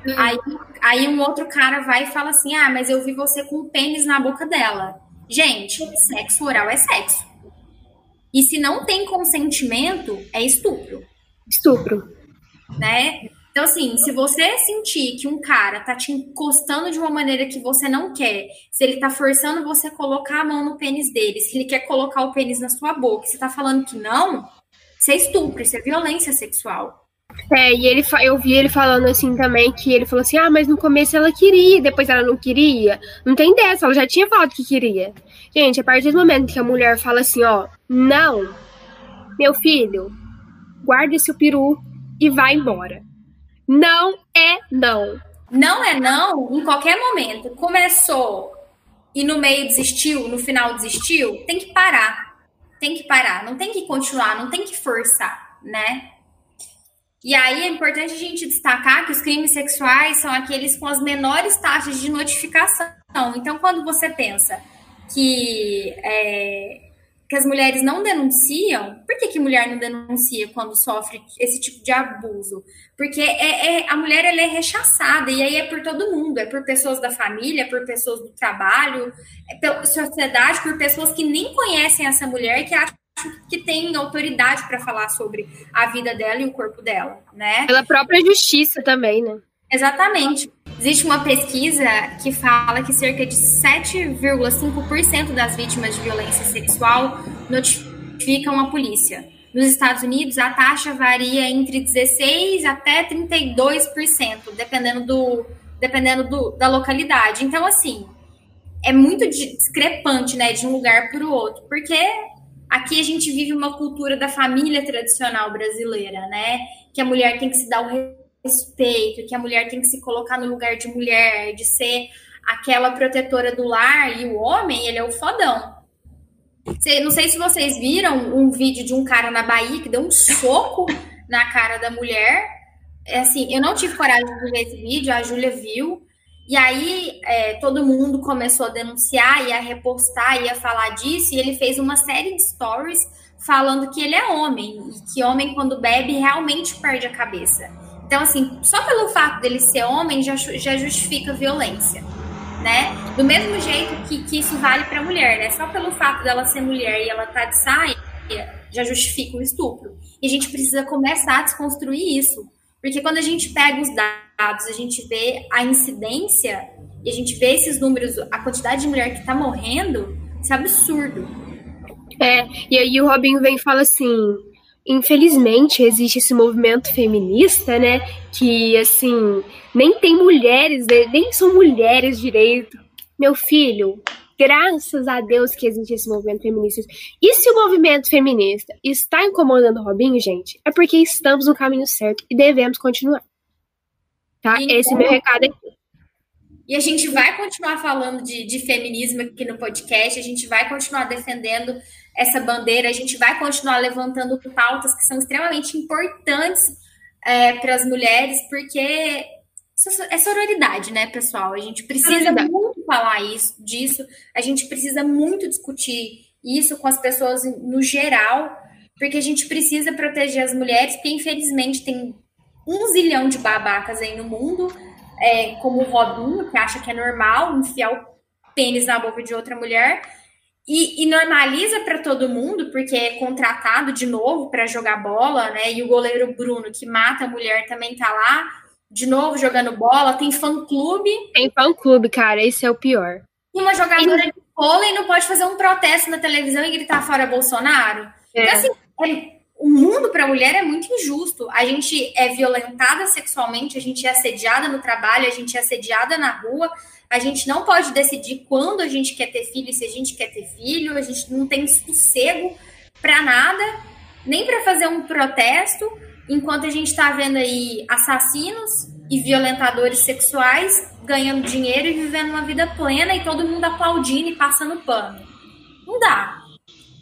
Uhum. 0.08 0.16
Aí, 0.18 0.38
aí 0.82 1.08
um 1.10 1.20
outro 1.20 1.46
cara 1.50 1.82
vai 1.82 2.04
e 2.04 2.08
fala 2.08 2.30
assim: 2.30 2.56
Ah, 2.56 2.70
mas 2.70 2.90
eu 2.90 3.04
vi 3.04 3.14
você 3.14 3.44
com 3.44 3.58
o 3.58 3.70
pênis 3.70 4.06
na 4.06 4.18
boca 4.18 4.46
dela. 4.46 4.98
Gente, 5.30 5.86
sexo 6.08 6.46
oral 6.46 6.70
é 6.70 6.78
sexo. 6.78 7.28
E 8.34 8.44
se 8.44 8.58
não 8.60 8.86
tem 8.86 9.06
consentimento, 9.06 10.18
é 10.32 10.42
estupro. 10.42 11.04
Estupro. 11.46 12.19
Né? 12.78 13.30
Então, 13.52 13.64
assim, 13.64 13.98
se 13.98 14.12
você 14.12 14.58
sentir 14.60 15.18
que 15.18 15.28
um 15.28 15.42
cara 15.42 15.80
tá 15.82 15.96
te 15.96 16.12
encostando 16.12 16.92
de 16.92 17.00
uma 17.00 17.10
maneira 17.10 17.46
que 17.46 17.60
você 17.60 17.90
não 17.90 18.14
quer, 18.14 18.48
se 18.72 18.84
ele 18.84 19.00
tá 19.00 19.10
forçando 19.10 19.64
você 19.64 19.88
a 19.88 19.92
colocar 19.92 20.42
a 20.42 20.46
mão 20.46 20.64
no 20.64 20.78
pênis 20.78 21.12
dele, 21.12 21.40
se 21.40 21.58
ele 21.58 21.66
quer 21.66 21.80
colocar 21.80 22.24
o 22.24 22.32
pênis 22.32 22.60
na 22.60 22.70
sua 22.70 22.94
boca, 22.94 23.26
você 23.26 23.38
tá 23.38 23.50
falando 23.50 23.86
que 23.86 23.98
não, 23.98 24.48
isso 25.00 25.12
é 25.12 25.16
estupro, 25.16 25.62
isso 25.62 25.76
é 25.76 25.82
violência 25.82 26.32
sexual. 26.32 27.08
É, 27.52 27.74
e 27.74 27.88
ele, 27.88 28.04
eu 28.24 28.38
vi 28.38 28.54
ele 28.54 28.70
falando 28.70 29.06
assim 29.06 29.36
também, 29.36 29.72
que 29.72 29.94
ele 29.94 30.06
falou 30.06 30.22
assim, 30.22 30.38
ah, 30.38 30.50
mas 30.50 30.68
no 30.68 30.78
começo 30.78 31.18
ela 31.18 31.32
queria, 31.32 31.82
depois 31.82 32.08
ela 32.08 32.24
não 32.24 32.38
queria. 32.38 33.00
Não 33.26 33.36
tem 33.36 33.56
dessa, 33.56 33.86
ela 33.86 33.94
já 33.94 34.06
tinha 34.06 34.28
falado 34.28 34.52
que 34.52 34.64
queria. 34.64 35.14
Gente, 35.56 35.80
a 35.80 35.84
partir 35.84 36.12
do 36.12 36.18
momento 36.18 36.54
que 36.54 36.60
a 36.60 36.64
mulher 36.64 36.98
fala 36.98 37.22
assim, 37.22 37.44
ó, 37.44 37.68
não, 37.88 38.54
meu 39.38 39.54
filho, 39.54 40.12
guarda 40.84 41.16
esse 41.16 41.34
peru 41.34 41.78
e 42.20 42.30
vai 42.30 42.56
embora. 42.56 43.02
Não 43.68 44.14
é 44.36 44.60
não. 44.72 45.20
Não 45.52 45.84
é 45.84 46.00
não 46.00 46.50
em 46.52 46.64
qualquer 46.64 46.98
momento. 46.98 47.50
Começou 47.52 48.54
e 49.14 49.24
no 49.24 49.38
meio 49.38 49.68
desistiu, 49.68 50.28
no 50.28 50.38
final 50.38 50.76
desistiu, 50.76 51.44
tem 51.46 51.60
que 51.60 51.74
parar. 51.74 52.30
Tem 52.80 52.96
que 52.96 53.04
parar, 53.04 53.44
não 53.44 53.58
tem 53.58 53.74
que 53.74 53.86
continuar, 53.86 54.38
não 54.38 54.50
tem 54.50 54.64
que 54.64 54.78
forçar, 54.78 55.58
né? 55.62 56.12
E 57.22 57.36
aí 57.36 57.64
é 57.64 57.68
importante 57.68 58.14
a 58.14 58.18
gente 58.18 58.48
destacar 58.48 59.06
que 59.06 59.12
os 59.12 59.22
crimes 59.22 59.52
sexuais 59.52 60.18
são 60.18 60.32
aqueles 60.32 60.78
com 60.78 60.88
as 60.88 61.02
menores 61.02 61.58
taxas 61.58 62.00
de 62.00 62.10
notificação. 62.10 62.88
Então, 63.36 63.60
quando 63.60 63.84
você 63.84 64.10
pensa 64.10 64.62
que 65.14 65.94
é, 65.98 66.89
que 67.30 67.36
as 67.36 67.46
mulheres 67.46 67.84
não 67.84 68.02
denunciam, 68.02 69.04
por 69.08 69.16
que, 69.20 69.28
que 69.28 69.40
mulher 69.40 69.70
não 69.70 69.78
denuncia 69.78 70.48
quando 70.48 70.76
sofre 70.76 71.22
esse 71.40 71.62
tipo 71.62 71.84
de 71.84 71.92
abuso? 71.92 72.64
Porque 72.98 73.22
é, 73.22 73.82
é, 73.82 73.90
a 73.90 73.96
mulher 73.96 74.26
ela 74.26 74.42
é 74.42 74.48
rechaçada, 74.48 75.30
e 75.30 75.44
aí 75.44 75.56
é 75.58 75.68
por 75.68 75.84
todo 75.84 76.12
mundo, 76.12 76.40
é 76.40 76.48
por 76.48 76.66
pessoas 76.66 77.00
da 77.00 77.12
família, 77.12 77.70
por 77.70 77.86
pessoas 77.86 78.20
do 78.22 78.30
trabalho, 78.30 79.14
é 79.48 79.56
pela 79.58 79.86
sociedade, 79.86 80.64
por 80.64 80.76
pessoas 80.80 81.14
que 81.14 81.24
nem 81.24 81.54
conhecem 81.54 82.08
essa 82.08 82.26
mulher, 82.26 82.64
que 82.68 82.74
acham 82.74 82.96
que 83.48 83.60
tem 83.60 83.96
autoridade 83.96 84.68
para 84.68 84.80
falar 84.80 85.10
sobre 85.10 85.48
a 85.72 85.88
vida 85.88 86.16
dela 86.16 86.42
e 86.42 86.46
o 86.46 86.52
corpo 86.52 86.82
dela, 86.82 87.20
né? 87.34 87.68
Pela 87.68 87.84
própria 87.84 88.26
justiça 88.26 88.82
também, 88.82 89.22
né? 89.22 89.40
Exatamente. 89.72 90.52
Existe 90.80 91.06
uma 91.06 91.22
pesquisa 91.26 91.84
que 92.24 92.32
fala 92.32 92.82
que 92.82 92.94
cerca 92.94 93.26
de 93.26 93.36
7,5% 93.36 95.34
das 95.34 95.58
vítimas 95.58 95.94
de 95.94 96.00
violência 96.00 96.46
sexual 96.46 97.20
notificam 97.50 98.58
a 98.58 98.72
polícia. 98.72 99.28
Nos 99.54 99.66
Estados 99.66 100.04
Unidos, 100.04 100.38
a 100.38 100.52
taxa 100.52 100.94
varia 100.94 101.50
entre 101.50 101.82
16% 101.84 102.64
até 102.66 103.04
32%, 103.04 104.54
dependendo, 104.56 105.06
do, 105.06 105.46
dependendo 105.82 106.30
do, 106.30 106.52
da 106.52 106.70
localidade. 106.70 107.44
Então, 107.44 107.66
assim, 107.66 108.06
é 108.82 108.94
muito 108.94 109.30
discrepante 109.30 110.38
né, 110.38 110.54
de 110.54 110.66
um 110.66 110.72
lugar 110.72 111.12
para 111.12 111.26
o 111.26 111.30
outro, 111.30 111.62
porque 111.68 112.00
aqui 112.70 113.02
a 113.02 113.04
gente 113.04 113.30
vive 113.34 113.52
uma 113.52 113.78
cultura 113.78 114.16
da 114.16 114.30
família 114.30 114.86
tradicional 114.86 115.52
brasileira, 115.52 116.22
né? 116.28 116.60
Que 116.94 117.02
a 117.02 117.06
mulher 117.06 117.38
tem 117.38 117.50
que 117.50 117.58
se 117.58 117.68
dar 117.68 117.86
o 117.86 118.19
respeito, 118.44 119.28
que 119.28 119.36
a 119.36 119.40
mulher 119.40 119.68
tem 119.70 119.82
que 119.82 119.88
se 119.88 120.02
colocar 120.02 120.38
no 120.38 120.48
lugar 120.48 120.76
de 120.78 120.88
mulher, 120.88 121.54
de 121.54 121.66
ser 121.66 122.10
aquela 122.46 122.92
protetora 122.92 123.56
do 123.56 123.64
lar, 123.64 124.20
e 124.20 124.26
o 124.26 124.36
homem, 124.36 124.88
ele 124.88 124.98
é 124.98 125.04
o 125.04 125.12
fodão. 125.12 125.78
Não 126.66 127.12
sei 127.12 127.30
se 127.30 127.38
vocês 127.38 127.78
viram 127.78 128.36
um 128.36 128.52
vídeo 128.52 128.86
de 128.86 128.94
um 128.94 129.04
cara 129.04 129.32
na 129.32 129.44
Bahia 129.44 129.82
que 129.82 129.90
deu 129.90 130.02
um 130.02 130.12
soco 130.12 130.86
na 131.28 131.52
cara 131.52 131.78
da 131.78 131.90
mulher. 131.90 132.48
É 133.06 133.20
assim, 133.20 133.54
eu 133.54 133.62
não 133.62 133.74
tive 133.74 133.96
coragem 133.96 134.26
de 134.26 134.52
ver 134.52 134.62
esse 134.62 134.76
vídeo, 134.78 135.14
a 135.14 135.24
Júlia 135.24 135.52
viu. 135.52 136.02
E 136.48 136.58
aí 136.58 137.20
é, 137.26 137.56
todo 137.56 137.86
mundo 137.86 138.20
começou 138.22 138.68
a 138.68 138.70
denunciar 138.70 139.48
e 139.48 139.54
a 139.54 139.60
repostar 139.60 140.42
e 140.44 140.50
a 140.50 140.56
falar 140.56 140.90
disso. 140.96 141.34
E 141.34 141.40
ele 141.40 141.56
fez 141.56 141.80
uma 141.80 141.96
série 141.96 142.36
de 142.36 142.44
stories 142.50 143.00
falando 143.40 143.90
que 143.92 144.02
ele 144.02 144.16
é 144.16 144.28
homem 144.28 144.78
e 144.90 145.14
que 145.14 145.24
homem 145.24 145.54
quando 145.54 145.80
bebe 145.80 146.14
realmente 146.14 146.76
perde 146.76 147.08
a 147.08 147.12
cabeça. 147.12 147.89
Então, 148.10 148.24
assim, 148.24 148.58
só 148.64 148.84
pelo 148.86 149.10
fato 149.10 149.40
dele 149.40 149.60
ser 149.60 149.84
homem 149.84 150.24
já, 150.24 150.36
já 150.36 150.76
justifica 150.76 151.32
violência 151.32 152.04
né? 152.62 152.94
Do 153.16 153.24
mesmo 153.24 153.60
jeito 153.60 153.96
que, 154.08 154.24
que 154.24 154.40
isso 154.40 154.58
vale 154.58 154.84
para 154.86 155.04
mulher, 155.04 155.40
né? 155.40 155.52
Só 155.52 155.68
pelo 155.68 155.92
fato 155.92 156.24
dela 156.24 156.46
ser 156.46 156.62
mulher 156.62 157.06
e 157.06 157.10
ela 157.10 157.26
tá 157.26 157.46
de 157.46 157.62
saia, 157.64 157.96
já 158.72 158.84
justifica 158.84 159.38
o 159.38 159.42
estupro. 159.42 159.98
E 160.22 160.28
a 160.28 160.30
gente 160.30 160.50
precisa 160.50 160.84
começar 160.84 161.40
a 161.40 161.44
desconstruir 161.44 162.18
isso. 162.18 162.48
Porque 162.82 163.02
quando 163.02 163.18
a 163.18 163.22
gente 163.22 163.50
pega 163.50 163.82
os 163.82 163.94
dados, 163.96 164.66
a 164.68 164.74
gente 164.74 165.06
vê 165.08 165.46
a 165.52 165.64
incidência 165.64 166.70
e 167.04 167.10
a 167.10 167.14
gente 167.14 167.36
vê 167.36 167.56
esses 167.56 167.80
números, 167.80 168.18
a 168.32 168.40
quantidade 168.40 168.82
de 168.82 168.88
mulher 168.88 169.16
que 169.16 169.26
tá 169.26 169.34
morrendo, 169.34 170.18
isso 170.42 170.54
é 170.54 170.56
absurdo. 170.56 171.28
É, 172.22 172.46
e 172.70 172.78
aí 172.78 173.02
o 173.02 173.08
Robin 173.08 173.40
vem 173.40 173.56
e 173.56 173.60
fala 173.60 173.82
assim: 173.82 174.14
infelizmente 174.90 175.84
existe 175.84 176.18
esse 176.18 176.34
movimento 176.34 176.92
feminista, 176.92 177.78
né? 177.78 178.00
Que 178.34 178.76
assim 178.76 179.44
nem 179.74 180.00
tem 180.00 180.16
mulheres, 180.16 180.88
né, 180.88 181.06
nem 181.14 181.32
são 181.32 181.54
mulheres 181.54 182.20
direito. 182.20 182.76
Meu 183.18 183.36
filho, 183.36 184.02
graças 184.38 185.08
a 185.08 185.22
Deus 185.22 185.52
que 185.52 185.68
existe 185.68 185.94
esse 185.94 186.10
movimento 186.10 186.42
feminista. 186.42 186.82
E 187.22 187.34
se 187.36 187.50
o 187.52 187.54
movimento 187.54 188.10
feminista 188.10 188.74
está 188.84 189.24
incomodando 189.24 189.80
o 189.80 189.84
Robinho, 189.84 190.20
gente, 190.20 190.60
é 190.66 190.72
porque 190.72 190.98
estamos 190.98 191.46
no 191.46 191.54
caminho 191.54 191.86
certo 191.86 192.26
e 192.30 192.36
devemos 192.36 192.78
continuar. 192.80 193.24
Tá? 194.42 194.60
Então, 194.60 194.76
esse 194.76 194.94
é 194.94 194.98
meu 194.98 195.10
recado 195.10 195.44
aqui. 195.44 195.80
E 196.68 196.76
a 196.76 196.80
gente 196.80 197.08
vai 197.10 197.36
continuar 197.36 197.78
falando 197.80 198.24
de, 198.24 198.46
de 198.46 198.60
feminismo 198.60 199.22
aqui 199.22 199.44
no 199.44 199.58
podcast, 199.58 200.20
a 200.20 200.24
gente 200.24 200.48
vai 200.48 200.70
continuar 200.70 201.06
defendendo 201.06 201.76
essa 202.20 202.42
bandeira, 202.42 202.90
a 202.90 202.94
gente 202.94 203.16
vai 203.16 203.40
continuar 203.40 203.78
levantando 203.78 204.38
pautas 204.54 204.94
que 204.94 205.04
são 205.04 205.18
extremamente 205.18 205.78
importantes 205.78 206.62
é, 207.26 207.54
para 207.54 207.76
as 207.76 207.86
mulheres, 207.86 208.38
porque 208.50 209.26
é 210.12 210.18
sororidade, 210.18 210.92
né, 210.92 211.08
pessoal? 211.08 211.54
A 211.54 211.60
gente 211.60 211.84
precisa 211.84 212.34
muito 212.34 212.84
falar 212.86 213.24
isso, 213.24 213.56
disso, 213.58 214.06
a 214.36 214.42
gente 214.42 214.68
precisa 214.68 215.02
muito 215.02 215.48
discutir 215.48 216.26
isso 216.44 216.76
com 216.78 216.90
as 216.90 217.00
pessoas 217.00 217.44
no 217.46 217.82
geral, 217.82 218.54
porque 218.98 219.16
a 219.16 219.22
gente 219.22 219.48
precisa 219.48 219.94
proteger 219.94 220.44
as 220.44 220.54
mulheres, 220.54 220.96
porque 220.96 221.10
infelizmente 221.10 221.86
tem 221.86 222.14
um 222.68 222.88
zilhão 222.88 223.30
de 223.30 223.38
babacas 223.38 224.02
aí 224.02 224.18
no 224.18 224.26
mundo, 224.26 224.68
é, 225.22 225.56
como 225.62 225.80
o 225.80 225.90
Robinho, 225.90 226.52
que 226.52 226.58
acha 226.58 226.82
que 226.82 226.92
é 226.92 226.94
normal 226.94 227.58
enfiar 227.58 227.94
o 227.94 228.06
pênis 228.54 228.86
na 228.86 229.00
boca 229.00 229.24
de 229.24 229.34
outra 229.34 229.56
mulher, 229.56 230.02
e, 230.70 231.02
e 231.02 231.06
normaliza 231.08 231.80
para 231.80 231.98
todo 231.98 232.30
mundo, 232.30 232.70
porque 232.70 232.96
é 232.96 233.16
contratado 233.16 233.92
de 233.92 234.06
novo 234.06 234.52
para 234.52 234.68
jogar 234.68 235.02
bola, 235.02 235.50
né? 235.50 235.74
E 235.74 235.82
o 235.82 235.88
goleiro 235.88 236.32
Bruno, 236.36 236.72
que 236.72 236.86
mata 236.86 237.26
a 237.26 237.28
mulher, 237.28 237.66
também 237.66 237.96
tá 237.96 238.08
lá 238.08 238.48
de 238.92 239.08
novo 239.08 239.36
jogando 239.36 239.76
bola, 239.76 240.14
tem 240.14 240.32
fã-clube. 240.32 241.10
Tem 241.34 241.50
fã-clube, 241.50 242.08
cara, 242.08 242.44
esse 242.44 242.68
é 242.68 242.70
o 242.70 242.76
pior. 242.76 243.22
E 243.52 243.60
uma 243.60 243.74
jogadora 243.74 244.22
de 244.22 244.34
vôlei 244.56 244.94
não 244.94 245.06
pode 245.06 245.26
fazer 245.26 245.46
um 245.46 245.58
protesto 245.58 246.12
na 246.12 246.20
televisão 246.20 246.64
e 246.64 246.72
gritar 246.72 247.02
fora 247.02 247.26
Bolsonaro. 247.26 248.08
É. 248.36 248.44
Então, 248.44 248.54
assim, 248.54 248.70
é, 249.06 249.40
o 249.58 249.68
mundo 249.68 250.10
para 250.10 250.26
a 250.26 250.28
mulher 250.28 250.54
é 250.54 250.62
muito 250.62 250.88
injusto. 250.94 251.50
A 251.50 251.66
gente 251.66 252.14
é 252.16 252.30
violentada 252.30 253.08
sexualmente, 253.08 253.76
a 253.76 253.82
gente 253.82 254.06
é 254.06 254.12
assediada 254.12 254.68
no 254.68 254.84
trabalho, 254.84 255.28
a 255.28 255.32
gente 255.32 255.58
é 255.58 255.62
assediada 255.62 256.16
na 256.16 256.42
rua. 256.42 256.72
A 257.12 257.18
gente 257.18 257.48
não 257.48 257.66
pode 257.66 257.92
decidir 257.92 258.46
quando 258.48 258.82
a 258.82 258.88
gente 258.88 259.16
quer 259.16 259.28
ter 259.28 259.44
filho 259.46 259.74
se 259.74 259.84
a 259.84 259.90
gente 259.90 260.14
quer 260.14 260.28
ter 260.28 260.46
filho. 260.56 260.96
A 260.96 261.02
gente 261.02 261.34
não 261.34 261.48
tem 261.48 261.68
sossego 261.68 262.56
para 263.02 263.24
nada, 263.24 263.64
nem 264.26 264.46
para 264.46 264.64
fazer 264.64 264.88
um 264.88 265.02
protesto 265.04 265.86
enquanto 266.30 266.68
a 266.68 266.70
gente 266.70 266.88
está 266.88 267.12
vendo 267.12 267.38
aí 267.38 267.84
assassinos 267.90 268.88
e 269.10 269.20
violentadores 269.22 270.00
sexuais 270.00 270.72
ganhando 271.04 271.48
dinheiro 271.48 271.88
e 271.88 271.94
vivendo 271.94 272.30
uma 272.30 272.44
vida 272.44 272.68
plena 272.78 273.16
e 273.16 273.24
todo 273.24 273.48
mundo 273.48 273.64
aplaudindo 273.64 274.30
e 274.30 274.36
passando 274.36 274.80
pano. 274.82 275.20
Não 275.88 276.00
dá. 276.00 276.39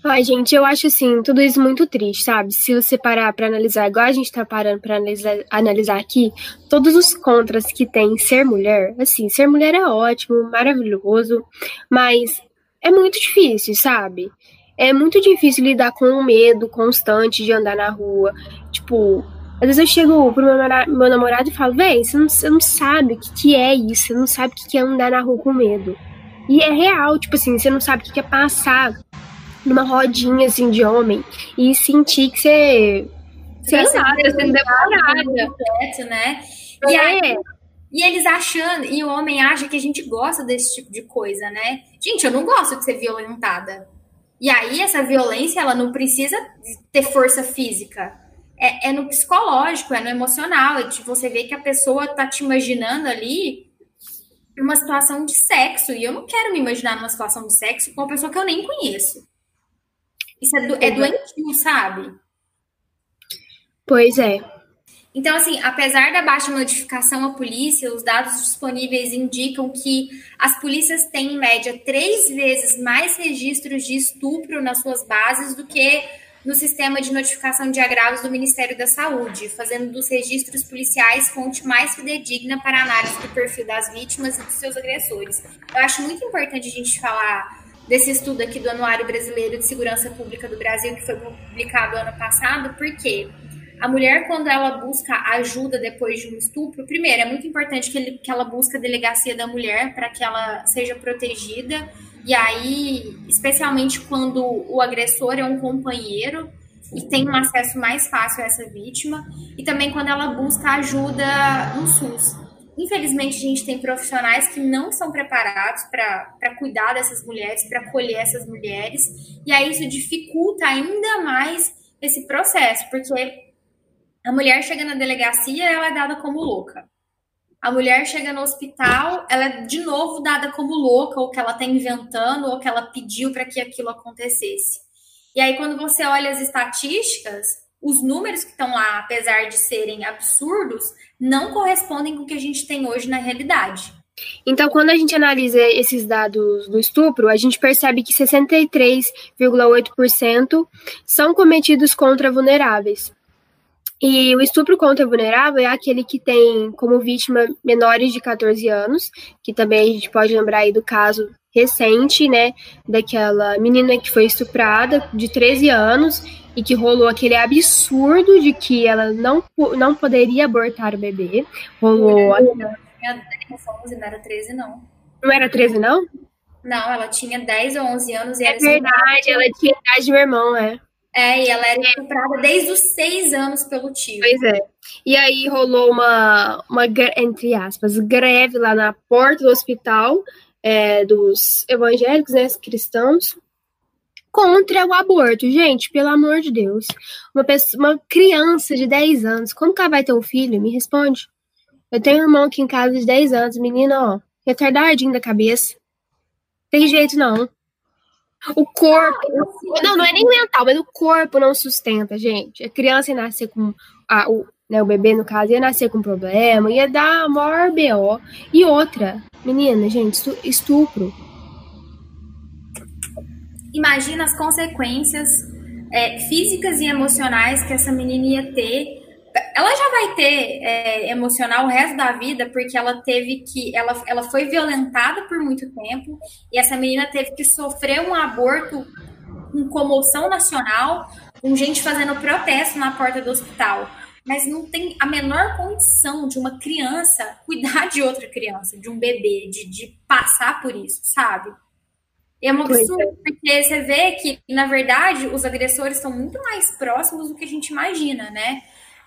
Ai, 0.08 0.24
gente, 0.24 0.56
eu 0.56 0.66
acho 0.66 0.88
assim, 0.88 1.22
tudo 1.22 1.42
isso 1.42 1.62
muito 1.62 1.86
triste, 1.86 2.24
sabe? 2.24 2.54
Se 2.54 2.74
você 2.74 2.98
parar 2.98 3.32
para 3.34 3.48
analisar, 3.48 3.88
igual 3.88 4.06
a 4.06 4.12
gente 4.12 4.32
tá 4.32 4.46
parando 4.46 4.82
para 4.82 4.98
analisar, 4.98 5.38
analisar 5.52 6.00
aqui, 6.00 6.32
todos 6.70 6.96
os 6.96 7.14
contras 7.14 7.66
que 7.66 7.86
tem 7.86 8.18
ser 8.18 8.44
mulher, 8.44 8.96
assim, 9.00 9.30
ser 9.30 9.48
mulher 9.48 9.76
é 9.76 9.86
ótimo, 9.86 10.50
maravilhoso, 10.50 11.44
mas 11.90 12.42
é 12.82 12.90
muito 12.90 13.20
difícil, 13.20 13.76
sabe? 13.76 14.32
é 14.78 14.94
muito 14.94 15.20
difícil 15.20 15.64
lidar 15.64 15.92
com 15.92 16.06
o 16.06 16.24
medo 16.24 16.70
constante 16.70 17.44
de 17.44 17.52
andar 17.52 17.76
na 17.76 17.90
rua. 17.90 18.32
Tipo, 18.72 19.26
às 19.60 19.66
vezes 19.66 19.80
eu 19.80 19.88
chego 19.88 20.32
pro 20.32 20.46
meu, 20.46 21.10
namorado 21.10 21.50
e 21.50 21.54
falo, 21.54 21.74
véi, 21.74 22.04
você 22.04 22.18
não, 22.18 22.30
você 22.30 22.50
não 22.50 22.62
sabe 22.62 23.16
o 23.16 23.20
que, 23.20 23.34
que 23.34 23.56
é 23.56 23.74
isso, 23.74 24.08
você 24.08 24.14
não 24.14 24.28
sabe 24.28 24.54
o 24.54 24.70
que, 24.70 24.78
é 24.78 24.82
andar 24.82 25.10
na 25.10 25.22
rua 25.22 25.40
com 25.40 25.52
medo. 25.52 25.98
E 26.48 26.62
é 26.62 26.72
real, 26.72 27.20
tipo 27.20 27.36
assim, 27.36 27.58
você 27.58 27.70
não 27.70 27.82
sabe 27.82 28.04
o 28.04 28.06
que, 28.06 28.14
que 28.14 28.20
é 28.20 28.24
passar 28.24 28.94
numa 29.68 29.84
rodinha 29.84 30.48
assim 30.48 30.72
de 30.72 30.84
homem 30.84 31.24
e 31.58 31.76
sentir 31.76 32.30
que 32.32 32.40
você. 32.40 33.10
Sei 33.64 33.84
lá, 33.84 34.16
tá 34.16 34.32
sendo 34.32 34.54
devorada. 34.54 35.24
Né? 36.06 36.44
E 36.88 36.96
é. 36.96 37.00
aí. 37.00 37.38
E 37.92 38.04
eles 38.04 38.26
achando, 38.26 38.86
e 38.86 39.02
o 39.02 39.08
homem 39.08 39.42
acha 39.42 39.68
que 39.68 39.78
a 39.78 39.80
gente 39.80 40.04
gosta 40.04 40.44
desse 40.44 40.76
tipo 40.76 40.92
de 40.92 41.04
coisa, 41.04 41.50
né? 41.50 41.84
Gente, 42.02 42.26
eu 42.26 42.32
não 42.32 42.44
gosto 42.44 42.78
de 42.78 42.84
ser 42.84 42.98
violentada. 43.00 43.88
E 44.42 44.50
aí, 44.50 44.82
essa 44.82 45.04
violência, 45.04 45.62
ela 45.62 45.74
não 45.74 45.92
precisa 45.92 46.38
ter 46.92 47.02
força 47.02 47.44
física. 47.44 48.14
É, 48.60 48.90
é 48.90 48.92
no 48.92 49.08
psicológico, 49.08 49.94
é 49.94 50.02
no 50.02 50.10
emocional. 50.10 50.78
É 50.80 50.84
de 50.84 51.02
você 51.02 51.30
ver 51.30 51.46
que 51.46 51.54
a 51.54 51.62
pessoa 51.62 52.08
tá 52.08 52.28
te 52.28 52.44
imaginando 52.44 53.08
ali 53.08 53.68
uma 54.60 54.76
situação 54.76 55.26
de 55.26 55.34
sexo. 55.34 55.92
E 55.94 56.04
eu 56.04 56.12
não 56.12 56.26
quero 56.26 56.52
me 56.52 56.60
imaginar 56.60 56.98
numa 56.98 57.10
situação 57.10 57.48
de 57.48 57.58
sexo 57.58 57.94
com 57.96 58.02
uma 58.02 58.08
pessoa 58.08 58.32
que 58.32 58.38
eu 58.38 58.46
nem 58.46 58.68
conheço. 58.68 59.26
Isso 60.42 60.58
é, 60.58 60.68
do, 60.68 60.76
é 60.76 60.92
doentio, 60.92 61.54
sabe? 61.54 62.14
Pois 63.86 64.18
é. 64.18 64.40
Então, 65.18 65.36
assim, 65.36 65.60
apesar 65.62 66.12
da 66.14 66.22
baixa 66.22 66.52
notificação 66.52 67.26
à 67.26 67.34
polícia, 67.34 67.92
os 67.92 68.04
dados 68.04 68.40
disponíveis 68.40 69.14
indicam 69.14 69.70
que 69.70 70.10
as 70.38 70.60
polícias 70.60 71.08
têm, 71.08 71.34
em 71.34 71.40
média, 71.40 71.82
três 71.84 72.30
vezes 72.30 72.78
mais 72.78 73.18
registros 73.18 73.84
de 73.84 73.96
estupro 73.96 74.62
nas 74.62 74.80
suas 74.80 75.04
bases 75.04 75.56
do 75.56 75.66
que 75.66 76.04
no 76.46 76.54
sistema 76.54 77.02
de 77.02 77.12
notificação 77.12 77.72
de 77.72 77.80
agravos 77.80 78.22
do 78.22 78.30
Ministério 78.30 78.78
da 78.78 78.86
Saúde, 78.86 79.50
fazendo 79.50 79.92
dos 79.92 80.08
registros 80.08 80.64
policiais 80.64 81.30
fonte 81.30 81.66
mais 81.66 81.96
fidedigna 81.96 82.62
para 82.62 82.84
análise 82.84 83.20
do 83.20 83.28
perfil 83.30 83.66
das 83.66 83.92
vítimas 83.92 84.38
e 84.38 84.44
dos 84.44 84.54
seus 84.54 84.78
agressores. 84.78 85.44
Eu 85.74 85.82
acho 85.82 86.04
muito 86.04 86.24
importante 86.24 86.68
a 86.68 86.72
gente 86.72 87.02
falar 87.02 87.67
desse 87.88 88.12
estudo 88.12 88.42
aqui 88.42 88.60
do 88.60 88.70
Anuário 88.70 89.06
Brasileiro 89.06 89.58
de 89.58 89.66
Segurança 89.66 90.10
Pública 90.12 90.48
do 90.48 90.58
Brasil, 90.58 90.96
que 90.96 91.06
foi 91.06 91.16
publicado 91.16 91.98
ano 91.98 92.18
passado, 92.18 92.74
porque 92.76 93.30
a 93.80 93.88
mulher, 93.88 94.28
quando 94.28 94.48
ela 94.48 94.78
busca 94.78 95.14
ajuda 95.34 95.78
depois 95.78 96.20
de 96.20 96.34
um 96.34 96.38
estupro, 96.38 96.86
primeiro, 96.86 97.22
é 97.22 97.26
muito 97.26 97.46
importante 97.46 97.92
que, 97.92 97.98
ele, 97.98 98.18
que 98.18 98.32
ela 98.32 98.44
busque 98.44 98.76
a 98.76 98.80
delegacia 98.80 99.36
da 99.36 99.46
mulher 99.46 99.94
para 99.94 100.10
que 100.10 100.24
ela 100.24 100.66
seja 100.66 100.96
protegida. 100.96 101.88
E 102.26 102.34
aí, 102.34 103.16
especialmente 103.28 104.02
quando 104.02 104.44
o 104.44 104.82
agressor 104.82 105.36
é 105.36 105.46
um 105.46 105.60
companheiro 105.60 106.50
e 106.94 107.02
tem 107.04 107.30
um 107.30 107.36
acesso 107.36 107.78
mais 107.78 108.08
fácil 108.08 108.44
a 108.44 108.48
essa 108.48 108.68
vítima. 108.68 109.26
E 109.58 109.64
também 109.64 109.92
quando 109.92 110.08
ela 110.08 110.34
busca 110.34 110.72
ajuda 110.72 111.76
no 111.76 111.88
SUS. 111.88 112.47
Infelizmente, 112.78 113.38
a 113.38 113.40
gente 113.40 113.66
tem 113.66 113.80
profissionais 113.80 114.50
que 114.50 114.60
não 114.60 114.92
são 114.92 115.12
preparados 115.12 115.84
para 115.86 116.56
cuidar 116.60 116.94
dessas 116.94 117.26
mulheres, 117.26 117.68
para 117.68 117.82
acolher 117.82 118.18
essas 118.18 118.46
mulheres. 118.46 119.02
E 119.46 119.52
aí, 119.52 119.72
isso 119.72 119.88
dificulta 119.88 120.66
ainda 120.66 121.24
mais 121.24 121.74
esse 122.00 122.28
processo, 122.28 122.88
porque 122.92 123.12
a 124.24 124.32
mulher 124.32 124.62
chega 124.62 124.86
na 124.86 124.94
delegacia, 124.94 125.68
ela 125.68 125.88
é 125.88 125.94
dada 125.94 126.18
como 126.18 126.40
louca. 126.40 126.88
A 127.60 127.72
mulher 127.72 128.06
chega 128.06 128.32
no 128.32 128.42
hospital, 128.42 129.26
ela 129.32 129.46
é 129.46 129.62
de 129.62 129.80
novo 129.80 130.22
dada 130.22 130.52
como 130.52 130.76
louca, 130.76 131.20
ou 131.20 131.32
que 131.32 131.40
ela 131.40 131.54
está 131.54 131.66
inventando, 131.66 132.46
ou 132.46 132.60
que 132.60 132.68
ela 132.68 132.84
pediu 132.92 133.34
para 133.34 133.46
que 133.46 133.60
aquilo 133.60 133.90
acontecesse. 133.90 134.82
E 135.36 135.42
aí, 135.42 135.58
quando 135.58 135.78
você 135.78 136.06
olha 136.06 136.30
as 136.30 136.40
estatísticas, 136.40 137.48
os 137.82 138.04
números 138.04 138.44
que 138.44 138.52
estão 138.52 138.74
lá, 138.74 139.00
apesar 139.00 139.48
de 139.50 139.58
serem 139.58 140.06
absurdos, 140.06 140.84
não 141.20 141.52
correspondem 141.54 142.16
com 142.16 142.24
o 142.24 142.26
que 142.26 142.34
a 142.34 142.40
gente 142.40 142.66
tem 142.68 142.88
hoje 142.88 143.10
na 143.10 143.18
realidade. 143.18 143.94
Então, 144.46 144.70
quando 144.70 144.90
a 144.90 144.96
gente 144.96 145.16
analisa 145.16 145.60
esses 145.60 146.06
dados 146.06 146.68
do 146.68 146.78
estupro, 146.80 147.30
a 147.30 147.36
gente 147.36 147.60
percebe 147.60 148.02
que 148.04 148.14
63,8% 148.14 150.68
são 151.06 151.34
cometidos 151.34 151.94
contra 151.94 152.32
vulneráveis. 152.32 153.12
E 154.02 154.36
o 154.36 154.42
estupro 154.42 154.78
contra 154.78 155.08
vulnerável 155.08 155.64
é 155.64 155.66
aquele 155.66 156.04
que 156.04 156.20
tem 156.20 156.72
como 156.72 157.00
vítima 157.00 157.48
menores 157.64 158.14
de 158.14 158.22
14 158.22 158.68
anos, 158.70 159.10
que 159.44 159.52
também 159.54 159.82
a 159.82 159.94
gente 159.94 160.10
pode 160.10 160.36
lembrar 160.36 160.60
aí 160.60 160.72
do 160.72 160.84
caso 160.84 161.32
recente, 161.54 162.30
né, 162.30 162.54
daquela 162.88 163.58
menina 163.58 163.98
que 163.98 164.12
foi 164.12 164.26
estuprada 164.26 165.10
de 165.12 165.28
13 165.28 165.70
anos 165.70 166.24
e 166.58 166.64
que 166.64 166.74
rolou 166.74 167.08
aquele 167.08 167.36
absurdo 167.36 168.42
de 168.42 168.52
que 168.52 168.88
ela 168.88 169.12
não, 169.12 169.44
não 169.78 169.94
poderia 169.94 170.46
abortar 170.46 170.96
o 170.96 170.98
bebê. 170.98 171.46
Rolou. 171.80 172.36
Tinha 172.36 173.14
10, 173.48 173.62
11, 173.86 173.96
não 173.96 174.08
era 174.08 174.20
13, 174.20 174.54
não. 174.54 174.82
Não 175.24 175.32
era 175.32 175.48
13, 175.48 175.78
não? 175.78 176.08
Não, 176.64 176.92
ela 176.92 177.08
tinha 177.10 177.38
10 177.40 177.76
ou 177.76 177.84
11 177.84 178.14
anos 178.16 178.40
e 178.40 178.46
É 178.46 178.58
verdade, 178.58 179.30
ela 179.30 179.44
tinha 179.60 179.72
idade 179.72 180.06
de 180.06 180.12
meu 180.12 180.22
irmão, 180.22 180.58
é. 180.58 180.80
É, 181.14 181.44
e 181.44 181.48
ela 181.48 181.66
era 181.68 181.80
estuprada 181.80 182.38
desde 182.42 182.72
os 182.72 182.80
6 182.80 183.34
anos 183.34 183.64
pelo 183.64 183.94
tio. 183.94 184.20
Pois 184.20 184.42
é. 184.42 184.60
E 185.06 185.16
aí 185.16 185.48
rolou 185.48 185.92
uma, 185.92 186.64
uma 186.68 186.86
entre 187.18 187.54
aspas, 187.54 188.00
greve 188.00 188.58
lá 188.58 188.74
na 188.74 188.96
porta 189.08 189.44
do 189.44 189.52
hospital 189.52 190.24
é, 190.64 191.06
dos 191.06 191.66
evangélicos, 191.70 192.34
né, 192.34 192.48
cristãos, 192.62 193.38
contra 194.38 194.86
o 194.86 194.94
aborto. 194.94 195.50
Gente, 195.50 195.90
pelo 195.90 196.10
amor 196.10 196.42
de 196.42 196.52
Deus. 196.52 196.86
Uma, 197.34 197.44
pessoa, 197.44 197.84
uma 197.84 198.02
criança 198.08 198.76
de 198.76 198.86
10 198.86 199.26
anos, 199.26 199.52
como 199.52 199.74
que 199.74 199.82
ela 199.82 199.90
vai 199.90 200.04
ter 200.04 200.14
um 200.14 200.22
filho? 200.22 200.62
Me 200.62 200.70
responde. 200.70 201.28
Eu 201.92 202.00
tenho 202.00 202.20
um 202.20 202.22
irmão 202.28 202.44
aqui 202.44 202.62
em 202.62 202.68
casa 202.68 202.94
de 202.94 203.04
10 203.04 203.34
anos, 203.34 203.58
menina, 203.58 204.14
ó, 204.14 204.20
retardadinho 204.46 205.12
da 205.12 205.20
cabeça. 205.20 205.76
Tem 206.70 206.88
jeito 206.88 207.18
não. 207.18 207.50
O 208.56 208.64
corpo. 208.64 209.28
Não, 209.82 209.98
não 209.98 210.06
é 210.06 210.14
nem 210.14 210.24
mental, 210.24 210.66
mas 210.66 210.78
o 210.78 210.86
corpo 210.86 211.40
não 211.40 211.56
sustenta, 211.56 212.16
gente. 212.16 212.64
A 212.64 212.70
criança 212.70 213.10
ia 213.10 213.18
nascer 213.18 213.48
com. 213.48 213.74
A, 214.08 214.30
o, 214.30 214.46
né, 214.70 214.84
o 214.84 214.86
bebê, 214.86 215.16
no 215.16 215.26
caso, 215.26 215.52
ia 215.52 215.60
nascer 215.60 215.90
com 215.90 216.00
problema, 216.00 216.70
ia 216.70 216.88
dar 216.88 217.28
maior 217.28 217.72
BO. 217.72 218.22
E 218.54 218.64
outra, 218.64 219.20
menina, 219.44 219.90
gente, 219.90 220.22
estupro. 220.44 221.12
Imagina 223.74 224.24
as 224.24 224.38
consequências 224.38 225.30
é, 225.92 226.20
físicas 226.28 226.80
e 226.80 226.88
emocionais 226.88 227.64
que 227.64 227.74
essa 227.74 227.92
menina 227.92 228.26
ia 228.26 228.54
ter 228.54 229.08
ela 229.56 229.76
já 229.76 229.90
vai 229.90 230.16
ter 230.16 230.64
é, 230.64 231.12
emocional 231.12 231.66
o 231.66 231.70
resto 231.70 231.98
da 231.98 232.12
vida, 232.14 232.50
porque 232.50 232.78
ela 232.78 233.02
teve 233.02 233.40
que. 233.42 233.76
Ela, 233.76 234.02
ela 234.08 234.24
foi 234.24 234.46
violentada 234.46 235.24
por 235.24 235.40
muito 235.40 235.70
tempo, 235.72 236.20
e 236.52 236.60
essa 236.60 236.76
menina 236.76 237.06
teve 237.08 237.32
que 237.32 237.44
sofrer 237.44 238.08
um 238.08 238.14
aborto 238.14 238.86
com 239.52 239.70
comoção 239.70 240.30
nacional, 240.30 241.12
com 241.42 241.56
gente 241.56 241.82
fazendo 241.82 242.16
protesto 242.20 242.78
na 242.78 242.92
porta 242.92 243.22
do 243.22 243.32
hospital. 243.32 243.90
Mas 244.26 244.46
não 244.46 244.66
tem 244.66 244.96
a 245.00 245.06
menor 245.06 245.56
condição 245.56 246.28
de 246.28 246.38
uma 246.38 246.60
criança 246.60 247.24
cuidar 247.46 247.88
de 247.88 248.02
outra 248.02 248.28
criança, 248.28 248.78
de 248.78 248.90
um 248.90 249.00
bebê, 249.00 249.50
de, 249.50 249.70
de 249.70 249.98
passar 250.08 250.62
por 250.62 250.76
isso, 250.76 251.00
sabe? 251.04 251.50
É 252.42 252.54
um 252.54 252.62
absurdo, 252.62 253.02
é. 253.02 253.14
porque 253.26 253.64
você 253.64 253.82
vê 253.82 254.12
que, 254.14 254.40
na 254.50 254.68
verdade, 254.68 255.28
os 255.28 255.44
agressores 255.44 255.98
estão 255.98 256.12
muito 256.12 256.42
mais 256.44 256.78
próximos 256.78 257.30
do 257.30 257.36
que 257.36 257.46
a 257.46 257.48
gente 257.48 257.70
imagina, 257.70 258.30
né? 258.30 258.62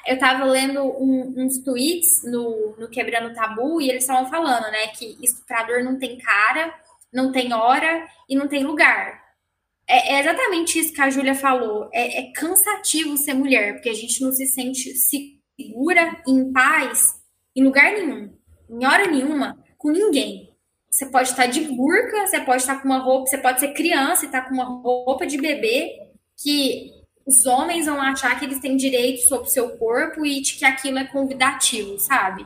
eu 0.07 0.19
tava 0.19 0.45
lendo 0.45 0.83
um, 0.83 1.35
uns 1.37 1.59
tweets 1.59 2.23
no, 2.25 2.75
no 2.79 2.89
Quebrando 2.89 3.35
Tabu 3.35 3.81
e 3.81 3.91
eles 3.91 4.03
estavam 4.03 4.29
falando, 4.31 4.71
né, 4.71 4.89
que 4.89 5.17
estuprador 5.23 5.85
não 5.85 5.99
tem 5.99 6.19
cara, 6.19 6.75
não 7.13 7.33
tem 7.33 7.53
hora 7.53 8.07
e 8.29 8.35
não 8.35 8.49
tem 8.49 8.65
lugar. 8.65 9.21
É, 9.87 10.15
é 10.15 10.21
exatamente 10.21 10.79
isso 10.79 10.93
que 10.93 11.01
a 11.01 11.11
Júlia 11.11 11.35
falou. 11.35 11.89
É, 11.93 12.21
é, 12.21 12.33
cansativo 12.33 13.17
ser 13.17 13.35
mulher, 13.35 13.75
porque 13.75 13.91
a 13.91 13.95
gente 13.95 14.23
não 14.23 14.33
se 14.33 14.47
sente 14.47 14.95
segura, 14.95 16.23
em 16.27 16.53
paz, 16.53 17.13
em 17.55 17.65
lugar 17.65 17.93
nenhum, 17.93 18.33
em 18.71 18.87
hora 18.87 19.07
nenhuma, 19.07 19.63
com 19.77 19.91
ninguém. 19.91 20.50
Você 20.91 21.07
pode 21.07 21.29
estar 21.29 21.47
de 21.47 21.61
burca, 21.61 22.27
você 22.27 22.41
pode 22.41 22.63
estar 22.63 22.83
com 22.83 22.89
uma 22.89 22.99
roupa, 22.99 23.27
você 23.27 23.39
pode 23.39 23.61
ser 23.61 23.69
criança 23.69 24.25
e 24.25 24.27
estar 24.27 24.43
com 24.43 24.55
uma 24.55 24.65
roupa 24.65 25.25
de 25.25 25.39
bebê 25.39 25.89
que 26.43 26.91
os 27.25 27.47
homens 27.47 27.87
vão 27.87 28.01
achar 28.03 28.37
que 28.39 28.45
eles 28.45 28.59
têm 28.59 28.77
direito 28.77 29.21
sobre 29.29 29.47
o 29.47 29.51
seu 29.51 29.71
corpo 29.79 30.27
e 30.27 30.41
que 30.43 30.65
aquilo 30.65 30.99
é 30.99 31.05
convidativo, 31.05 31.97
sabe? 31.99 32.45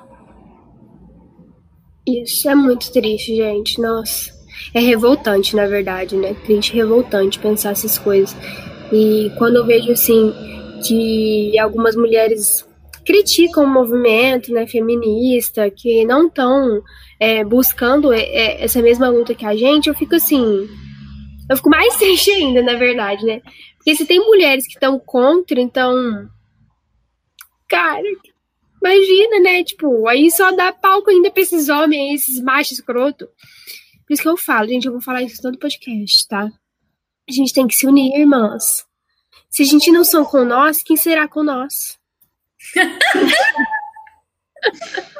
Isso 2.06 2.48
é 2.50 2.54
muito 2.54 2.92
triste, 2.92 3.34
gente. 3.34 3.80
Nossa. 3.80 4.30
É 4.74 4.80
revoltante, 4.80 5.56
na 5.56 5.66
verdade, 5.66 6.14
né? 6.14 6.34
Triste, 6.44 6.74
revoltante 6.74 7.38
pensar 7.38 7.70
essas 7.70 7.98
coisas. 7.98 8.36
E 8.92 9.32
quando 9.38 9.56
eu 9.56 9.66
vejo, 9.66 9.90
assim, 9.90 10.32
que 10.86 11.58
algumas 11.58 11.96
mulheres 11.96 12.66
criticam 13.04 13.64
o 13.64 13.68
movimento 13.68 14.52
né, 14.52 14.66
feminista, 14.66 15.70
que 15.70 16.04
não 16.04 16.26
estão 16.26 16.82
é, 17.20 17.44
buscando 17.44 18.12
é, 18.12 18.20
é, 18.20 18.64
essa 18.64 18.82
mesma 18.82 19.08
luta 19.08 19.34
que 19.34 19.46
a 19.46 19.54
gente, 19.54 19.88
eu 19.88 19.94
fico 19.94 20.14
assim. 20.14 20.68
Eu 21.48 21.56
fico 21.56 21.70
mais 21.70 21.96
triste 21.98 22.30
ainda, 22.30 22.62
na 22.62 22.74
verdade, 22.74 23.24
né? 23.24 23.40
Porque 23.76 23.94
se 23.94 24.06
tem 24.06 24.18
mulheres 24.18 24.66
que 24.66 24.74
estão 24.74 24.98
contra, 24.98 25.60
então. 25.60 26.28
Cara, 27.68 28.02
imagina, 28.82 29.40
né? 29.40 29.64
Tipo, 29.64 30.08
aí 30.08 30.30
só 30.30 30.50
dá 30.52 30.72
palco 30.72 31.10
ainda 31.10 31.30
pra 31.30 31.42
esses 31.42 31.68
homens, 31.68 32.22
esses 32.22 32.42
machos 32.42 32.72
escroto. 32.72 33.26
Por 34.06 34.12
isso 34.12 34.22
que 34.22 34.28
eu 34.28 34.36
falo, 34.36 34.68
gente, 34.68 34.86
eu 34.86 34.92
vou 34.92 35.00
falar 35.00 35.22
isso 35.22 35.40
todo 35.40 35.58
podcast, 35.58 36.28
tá? 36.28 36.50
A 37.28 37.32
gente 37.32 37.52
tem 37.54 37.66
que 37.66 37.74
se 37.74 37.86
unir, 37.86 38.14
irmãs. 38.18 38.84
Se 39.48 39.62
a 39.62 39.66
gente 39.66 39.90
não 39.90 40.04
são 40.04 40.24
com 40.24 40.44
nós, 40.44 40.82
quem 40.82 40.96
será 40.96 41.26
com 41.26 41.42
nós? 41.42 41.98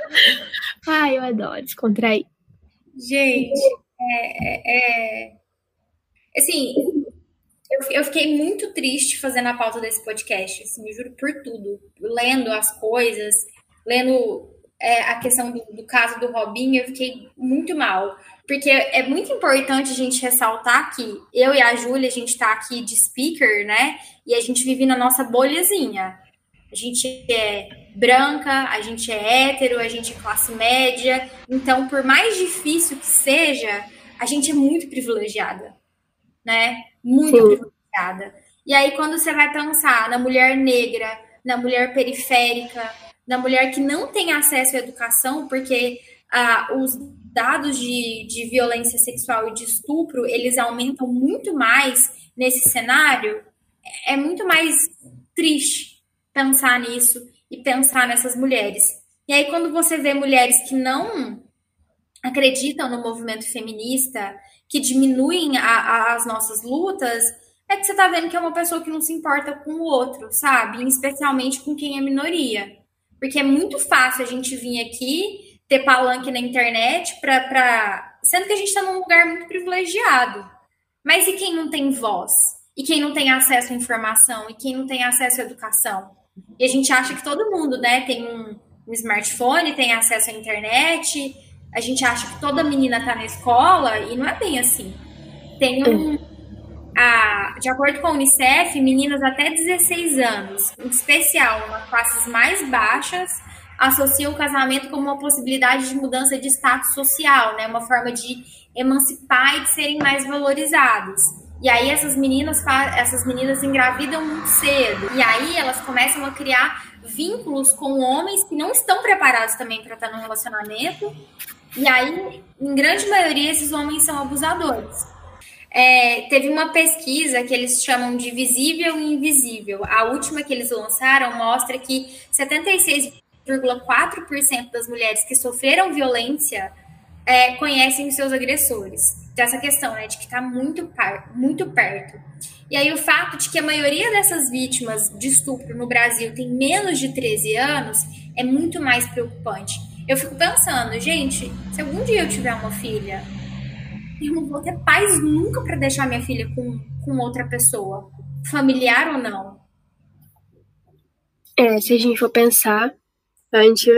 Ai, 0.86 1.18
eu 1.18 1.22
adoro 1.22 1.62
descontrair. 1.62 2.26
Gente, 2.96 3.60
é, 4.00 4.46
é, 4.46 5.26
é, 5.26 5.32
assim, 6.36 6.74
eu, 7.70 7.80
eu 7.90 8.04
fiquei 8.04 8.36
muito 8.36 8.72
triste 8.72 9.20
fazendo 9.20 9.48
a 9.48 9.54
pauta 9.54 9.80
desse 9.80 10.04
podcast, 10.04 10.62
assim, 10.62 10.82
me 10.82 10.92
juro 10.92 11.14
por 11.18 11.42
tudo. 11.42 11.80
Lendo 12.00 12.52
as 12.52 12.78
coisas, 12.78 13.34
lendo 13.86 14.50
é, 14.80 15.02
a 15.02 15.18
questão 15.18 15.50
do, 15.50 15.64
do, 15.72 15.86
caso 15.86 16.20
do 16.20 16.30
Robinho, 16.30 16.80
eu 16.80 16.86
fiquei 16.86 17.28
muito 17.36 17.74
mal. 17.74 18.16
Porque 18.46 18.70
é 18.70 19.02
muito 19.04 19.32
importante 19.32 19.90
a 19.90 19.94
gente 19.94 20.20
ressaltar 20.20 20.94
que 20.94 21.02
eu 21.32 21.54
e 21.54 21.62
a 21.62 21.74
Júlia, 21.76 22.08
a 22.08 22.12
gente 22.12 22.28
está 22.28 22.52
aqui 22.52 22.82
de 22.82 22.94
speaker, 22.94 23.66
né? 23.66 23.98
E 24.26 24.34
a 24.34 24.40
gente 24.40 24.64
vive 24.64 24.84
na 24.84 24.96
nossa 24.96 25.24
bolhazinha. 25.24 26.18
A 26.74 26.76
gente 26.76 27.06
é 27.30 27.68
branca, 27.94 28.50
a 28.64 28.80
gente 28.80 29.12
é 29.12 29.48
hétero, 29.48 29.78
a 29.78 29.86
gente 29.86 30.12
é 30.12 30.16
classe 30.16 30.50
média. 30.50 31.30
Então, 31.48 31.86
por 31.86 32.02
mais 32.02 32.36
difícil 32.36 32.96
que 32.96 33.06
seja, 33.06 33.84
a 34.18 34.26
gente 34.26 34.50
é 34.50 34.54
muito 34.54 34.88
privilegiada, 34.88 35.72
né? 36.44 36.82
muito 37.02 37.36
Sim. 37.36 37.46
privilegiada. 37.46 38.34
E 38.66 38.74
aí, 38.74 38.90
quando 38.96 39.16
você 39.16 39.32
vai 39.32 39.52
pensar 39.52 40.10
na 40.10 40.18
mulher 40.18 40.56
negra, 40.56 41.16
na 41.44 41.56
mulher 41.56 41.94
periférica, 41.94 42.92
na 43.24 43.38
mulher 43.38 43.70
que 43.70 43.78
não 43.78 44.08
tem 44.08 44.32
acesso 44.32 44.74
à 44.74 44.80
educação, 44.80 45.46
porque 45.46 46.00
ah, 46.32 46.70
os 46.76 46.98
dados 47.32 47.78
de, 47.78 48.26
de 48.26 48.48
violência 48.50 48.98
sexual 48.98 49.48
e 49.48 49.54
de 49.54 49.62
estupro, 49.62 50.26
eles 50.26 50.58
aumentam 50.58 51.06
muito 51.06 51.54
mais 51.54 52.10
nesse 52.36 52.68
cenário, 52.68 53.44
é 54.08 54.16
muito 54.16 54.44
mais 54.44 54.74
triste 55.36 55.93
pensar 56.34 56.80
nisso 56.80 57.24
e 57.50 57.62
pensar 57.62 58.08
nessas 58.08 58.36
mulheres. 58.36 58.82
E 59.26 59.32
aí, 59.32 59.46
quando 59.46 59.72
você 59.72 59.96
vê 59.96 60.12
mulheres 60.12 60.68
que 60.68 60.74
não 60.74 61.42
acreditam 62.22 62.90
no 62.90 63.00
movimento 63.00 63.50
feminista, 63.50 64.36
que 64.68 64.80
diminuem 64.80 65.56
a, 65.56 65.64
a, 65.64 66.14
as 66.14 66.26
nossas 66.26 66.62
lutas, 66.62 67.22
é 67.68 67.76
que 67.76 67.84
você 67.84 67.94
tá 67.94 68.08
vendo 68.08 68.28
que 68.28 68.36
é 68.36 68.40
uma 68.40 68.52
pessoa 68.52 68.82
que 68.82 68.90
não 68.90 69.00
se 69.00 69.12
importa 69.12 69.54
com 69.54 69.72
o 69.74 69.84
outro, 69.84 70.28
sabe? 70.32 70.86
Especialmente 70.86 71.60
com 71.60 71.76
quem 71.76 71.96
é 71.96 72.00
minoria. 72.00 72.78
Porque 73.18 73.38
é 73.38 73.42
muito 73.42 73.78
fácil 73.78 74.24
a 74.24 74.26
gente 74.26 74.56
vir 74.56 74.80
aqui, 74.80 75.60
ter 75.68 75.84
palanque 75.84 76.30
na 76.30 76.38
internet, 76.38 77.18
pra, 77.20 77.40
pra... 77.48 78.18
sendo 78.22 78.46
que 78.46 78.52
a 78.52 78.56
gente 78.56 78.68
está 78.68 78.82
num 78.82 78.98
lugar 78.98 79.26
muito 79.26 79.46
privilegiado. 79.46 80.44
Mas 81.02 81.26
e 81.28 81.34
quem 81.34 81.54
não 81.54 81.70
tem 81.70 81.90
voz? 81.90 82.32
E 82.76 82.82
quem 82.82 83.00
não 83.00 83.12
tem 83.12 83.30
acesso 83.30 83.72
à 83.72 83.76
informação? 83.76 84.50
E 84.50 84.54
quem 84.54 84.76
não 84.76 84.86
tem 84.86 85.04
acesso 85.04 85.40
à 85.40 85.44
educação? 85.44 86.23
E 86.58 86.64
a 86.64 86.68
gente 86.68 86.92
acha 86.92 87.14
que 87.14 87.22
todo 87.22 87.50
mundo, 87.50 87.78
né, 87.78 88.02
tem 88.02 88.24
um, 88.24 88.56
um 88.86 88.92
smartphone, 88.92 89.74
tem 89.74 89.92
acesso 89.92 90.30
à 90.30 90.32
internet, 90.32 91.34
a 91.74 91.80
gente 91.80 92.04
acha 92.04 92.26
que 92.26 92.40
toda 92.40 92.62
menina 92.62 92.98
está 92.98 93.14
na 93.14 93.24
escola 93.24 93.98
e 93.98 94.16
não 94.16 94.26
é 94.26 94.38
bem 94.38 94.58
assim. 94.58 94.94
Tem 95.58 95.82
um. 95.82 96.18
A, 96.96 97.56
de 97.60 97.68
acordo 97.68 98.00
com 98.00 98.06
a 98.06 98.12
Unicef, 98.12 98.80
meninas 98.80 99.20
até 99.20 99.50
16 99.50 100.18
anos, 100.20 100.72
em 100.78 100.86
especial 100.86 101.68
nas 101.68 101.90
classes 101.90 102.28
mais 102.28 102.68
baixas, 102.70 103.32
associam 103.76 104.32
o 104.32 104.36
casamento 104.36 104.88
como 104.90 105.02
uma 105.02 105.18
possibilidade 105.18 105.88
de 105.88 105.96
mudança 105.96 106.38
de 106.38 106.46
status 106.46 106.94
social, 106.94 107.56
né? 107.56 107.66
Uma 107.66 107.80
forma 107.80 108.12
de 108.12 108.44
emancipar 108.76 109.56
e 109.56 109.60
de 109.62 109.70
serem 109.70 109.98
mais 109.98 110.24
valorizados. 110.24 111.20
E 111.64 111.68
aí 111.70 111.88
essas 111.88 112.14
meninas, 112.14 112.62
essas 112.94 113.26
meninas 113.26 113.62
engravidam 113.62 114.22
muito 114.22 114.48
cedo. 114.48 115.10
E 115.16 115.22
aí 115.22 115.56
elas 115.56 115.80
começam 115.80 116.22
a 116.26 116.30
criar 116.30 116.92
vínculos 117.02 117.72
com 117.72 118.00
homens 118.00 118.44
que 118.44 118.54
não 118.54 118.70
estão 118.70 119.00
preparados 119.00 119.54
também 119.54 119.82
para 119.82 119.94
estar 119.94 120.12
num 120.12 120.20
relacionamento. 120.20 121.10
E 121.74 121.88
aí, 121.88 122.42
em 122.60 122.74
grande 122.74 123.08
maioria, 123.08 123.50
esses 123.50 123.72
homens 123.72 124.02
são 124.02 124.20
abusadores. 124.20 125.06
É, 125.70 126.26
teve 126.28 126.50
uma 126.50 126.70
pesquisa 126.70 127.42
que 127.42 127.54
eles 127.54 127.82
chamam 127.82 128.14
de 128.14 128.30
visível 128.30 129.00
e 129.00 129.14
invisível. 129.14 129.80
A 129.86 130.04
última 130.04 130.42
que 130.42 130.52
eles 130.52 130.70
lançaram 130.70 131.34
mostra 131.38 131.78
que 131.78 132.14
76,4% 132.30 134.70
das 134.70 134.86
mulheres 134.86 135.24
que 135.24 135.34
sofreram 135.34 135.94
violência 135.94 136.70
é, 137.26 137.54
conhecem 137.56 138.08
os 138.08 138.14
seus 138.14 138.32
agressores. 138.32 139.24
Dessa 139.34 139.58
questão, 139.58 139.94
né, 139.94 140.06
de 140.06 140.18
que 140.18 140.24
está 140.24 140.40
muito, 140.40 140.88
muito 141.34 141.66
perto. 141.70 142.20
E 142.70 142.76
aí 142.76 142.92
o 142.92 142.96
fato 142.96 143.36
de 143.36 143.50
que 143.50 143.58
a 143.58 143.62
maioria 143.62 144.10
dessas 144.10 144.50
vítimas 144.50 145.10
de 145.18 145.28
estupro 145.28 145.76
no 145.76 145.86
Brasil 145.86 146.34
tem 146.34 146.48
menos 146.48 146.98
de 146.98 147.12
13 147.12 147.56
anos 147.56 147.98
é 148.36 148.42
muito 148.42 148.80
mais 148.80 149.06
preocupante. 149.08 149.74
Eu 150.08 150.16
fico 150.16 150.34
pensando, 150.34 150.98
gente, 151.00 151.50
se 151.72 151.80
algum 151.80 152.04
dia 152.04 152.22
eu 152.22 152.28
tiver 152.28 152.54
uma 152.54 152.70
filha, 152.70 153.22
eu 154.20 154.34
não 154.34 154.46
vou 154.46 154.62
ter 154.62 154.78
paz 154.80 155.20
nunca 155.22 155.62
para 155.62 155.76
deixar 155.76 156.06
minha 156.06 156.22
filha 156.22 156.48
com, 156.54 156.78
com 157.04 157.16
outra 157.18 157.46
pessoa, 157.48 158.10
familiar 158.50 159.14
ou 159.14 159.18
não. 159.18 159.60
É, 161.56 161.80
se 161.80 161.94
a 161.94 161.98
gente 161.98 162.18
for 162.18 162.30
pensar, 162.30 162.92
a 163.52 163.62
gente 163.62 163.90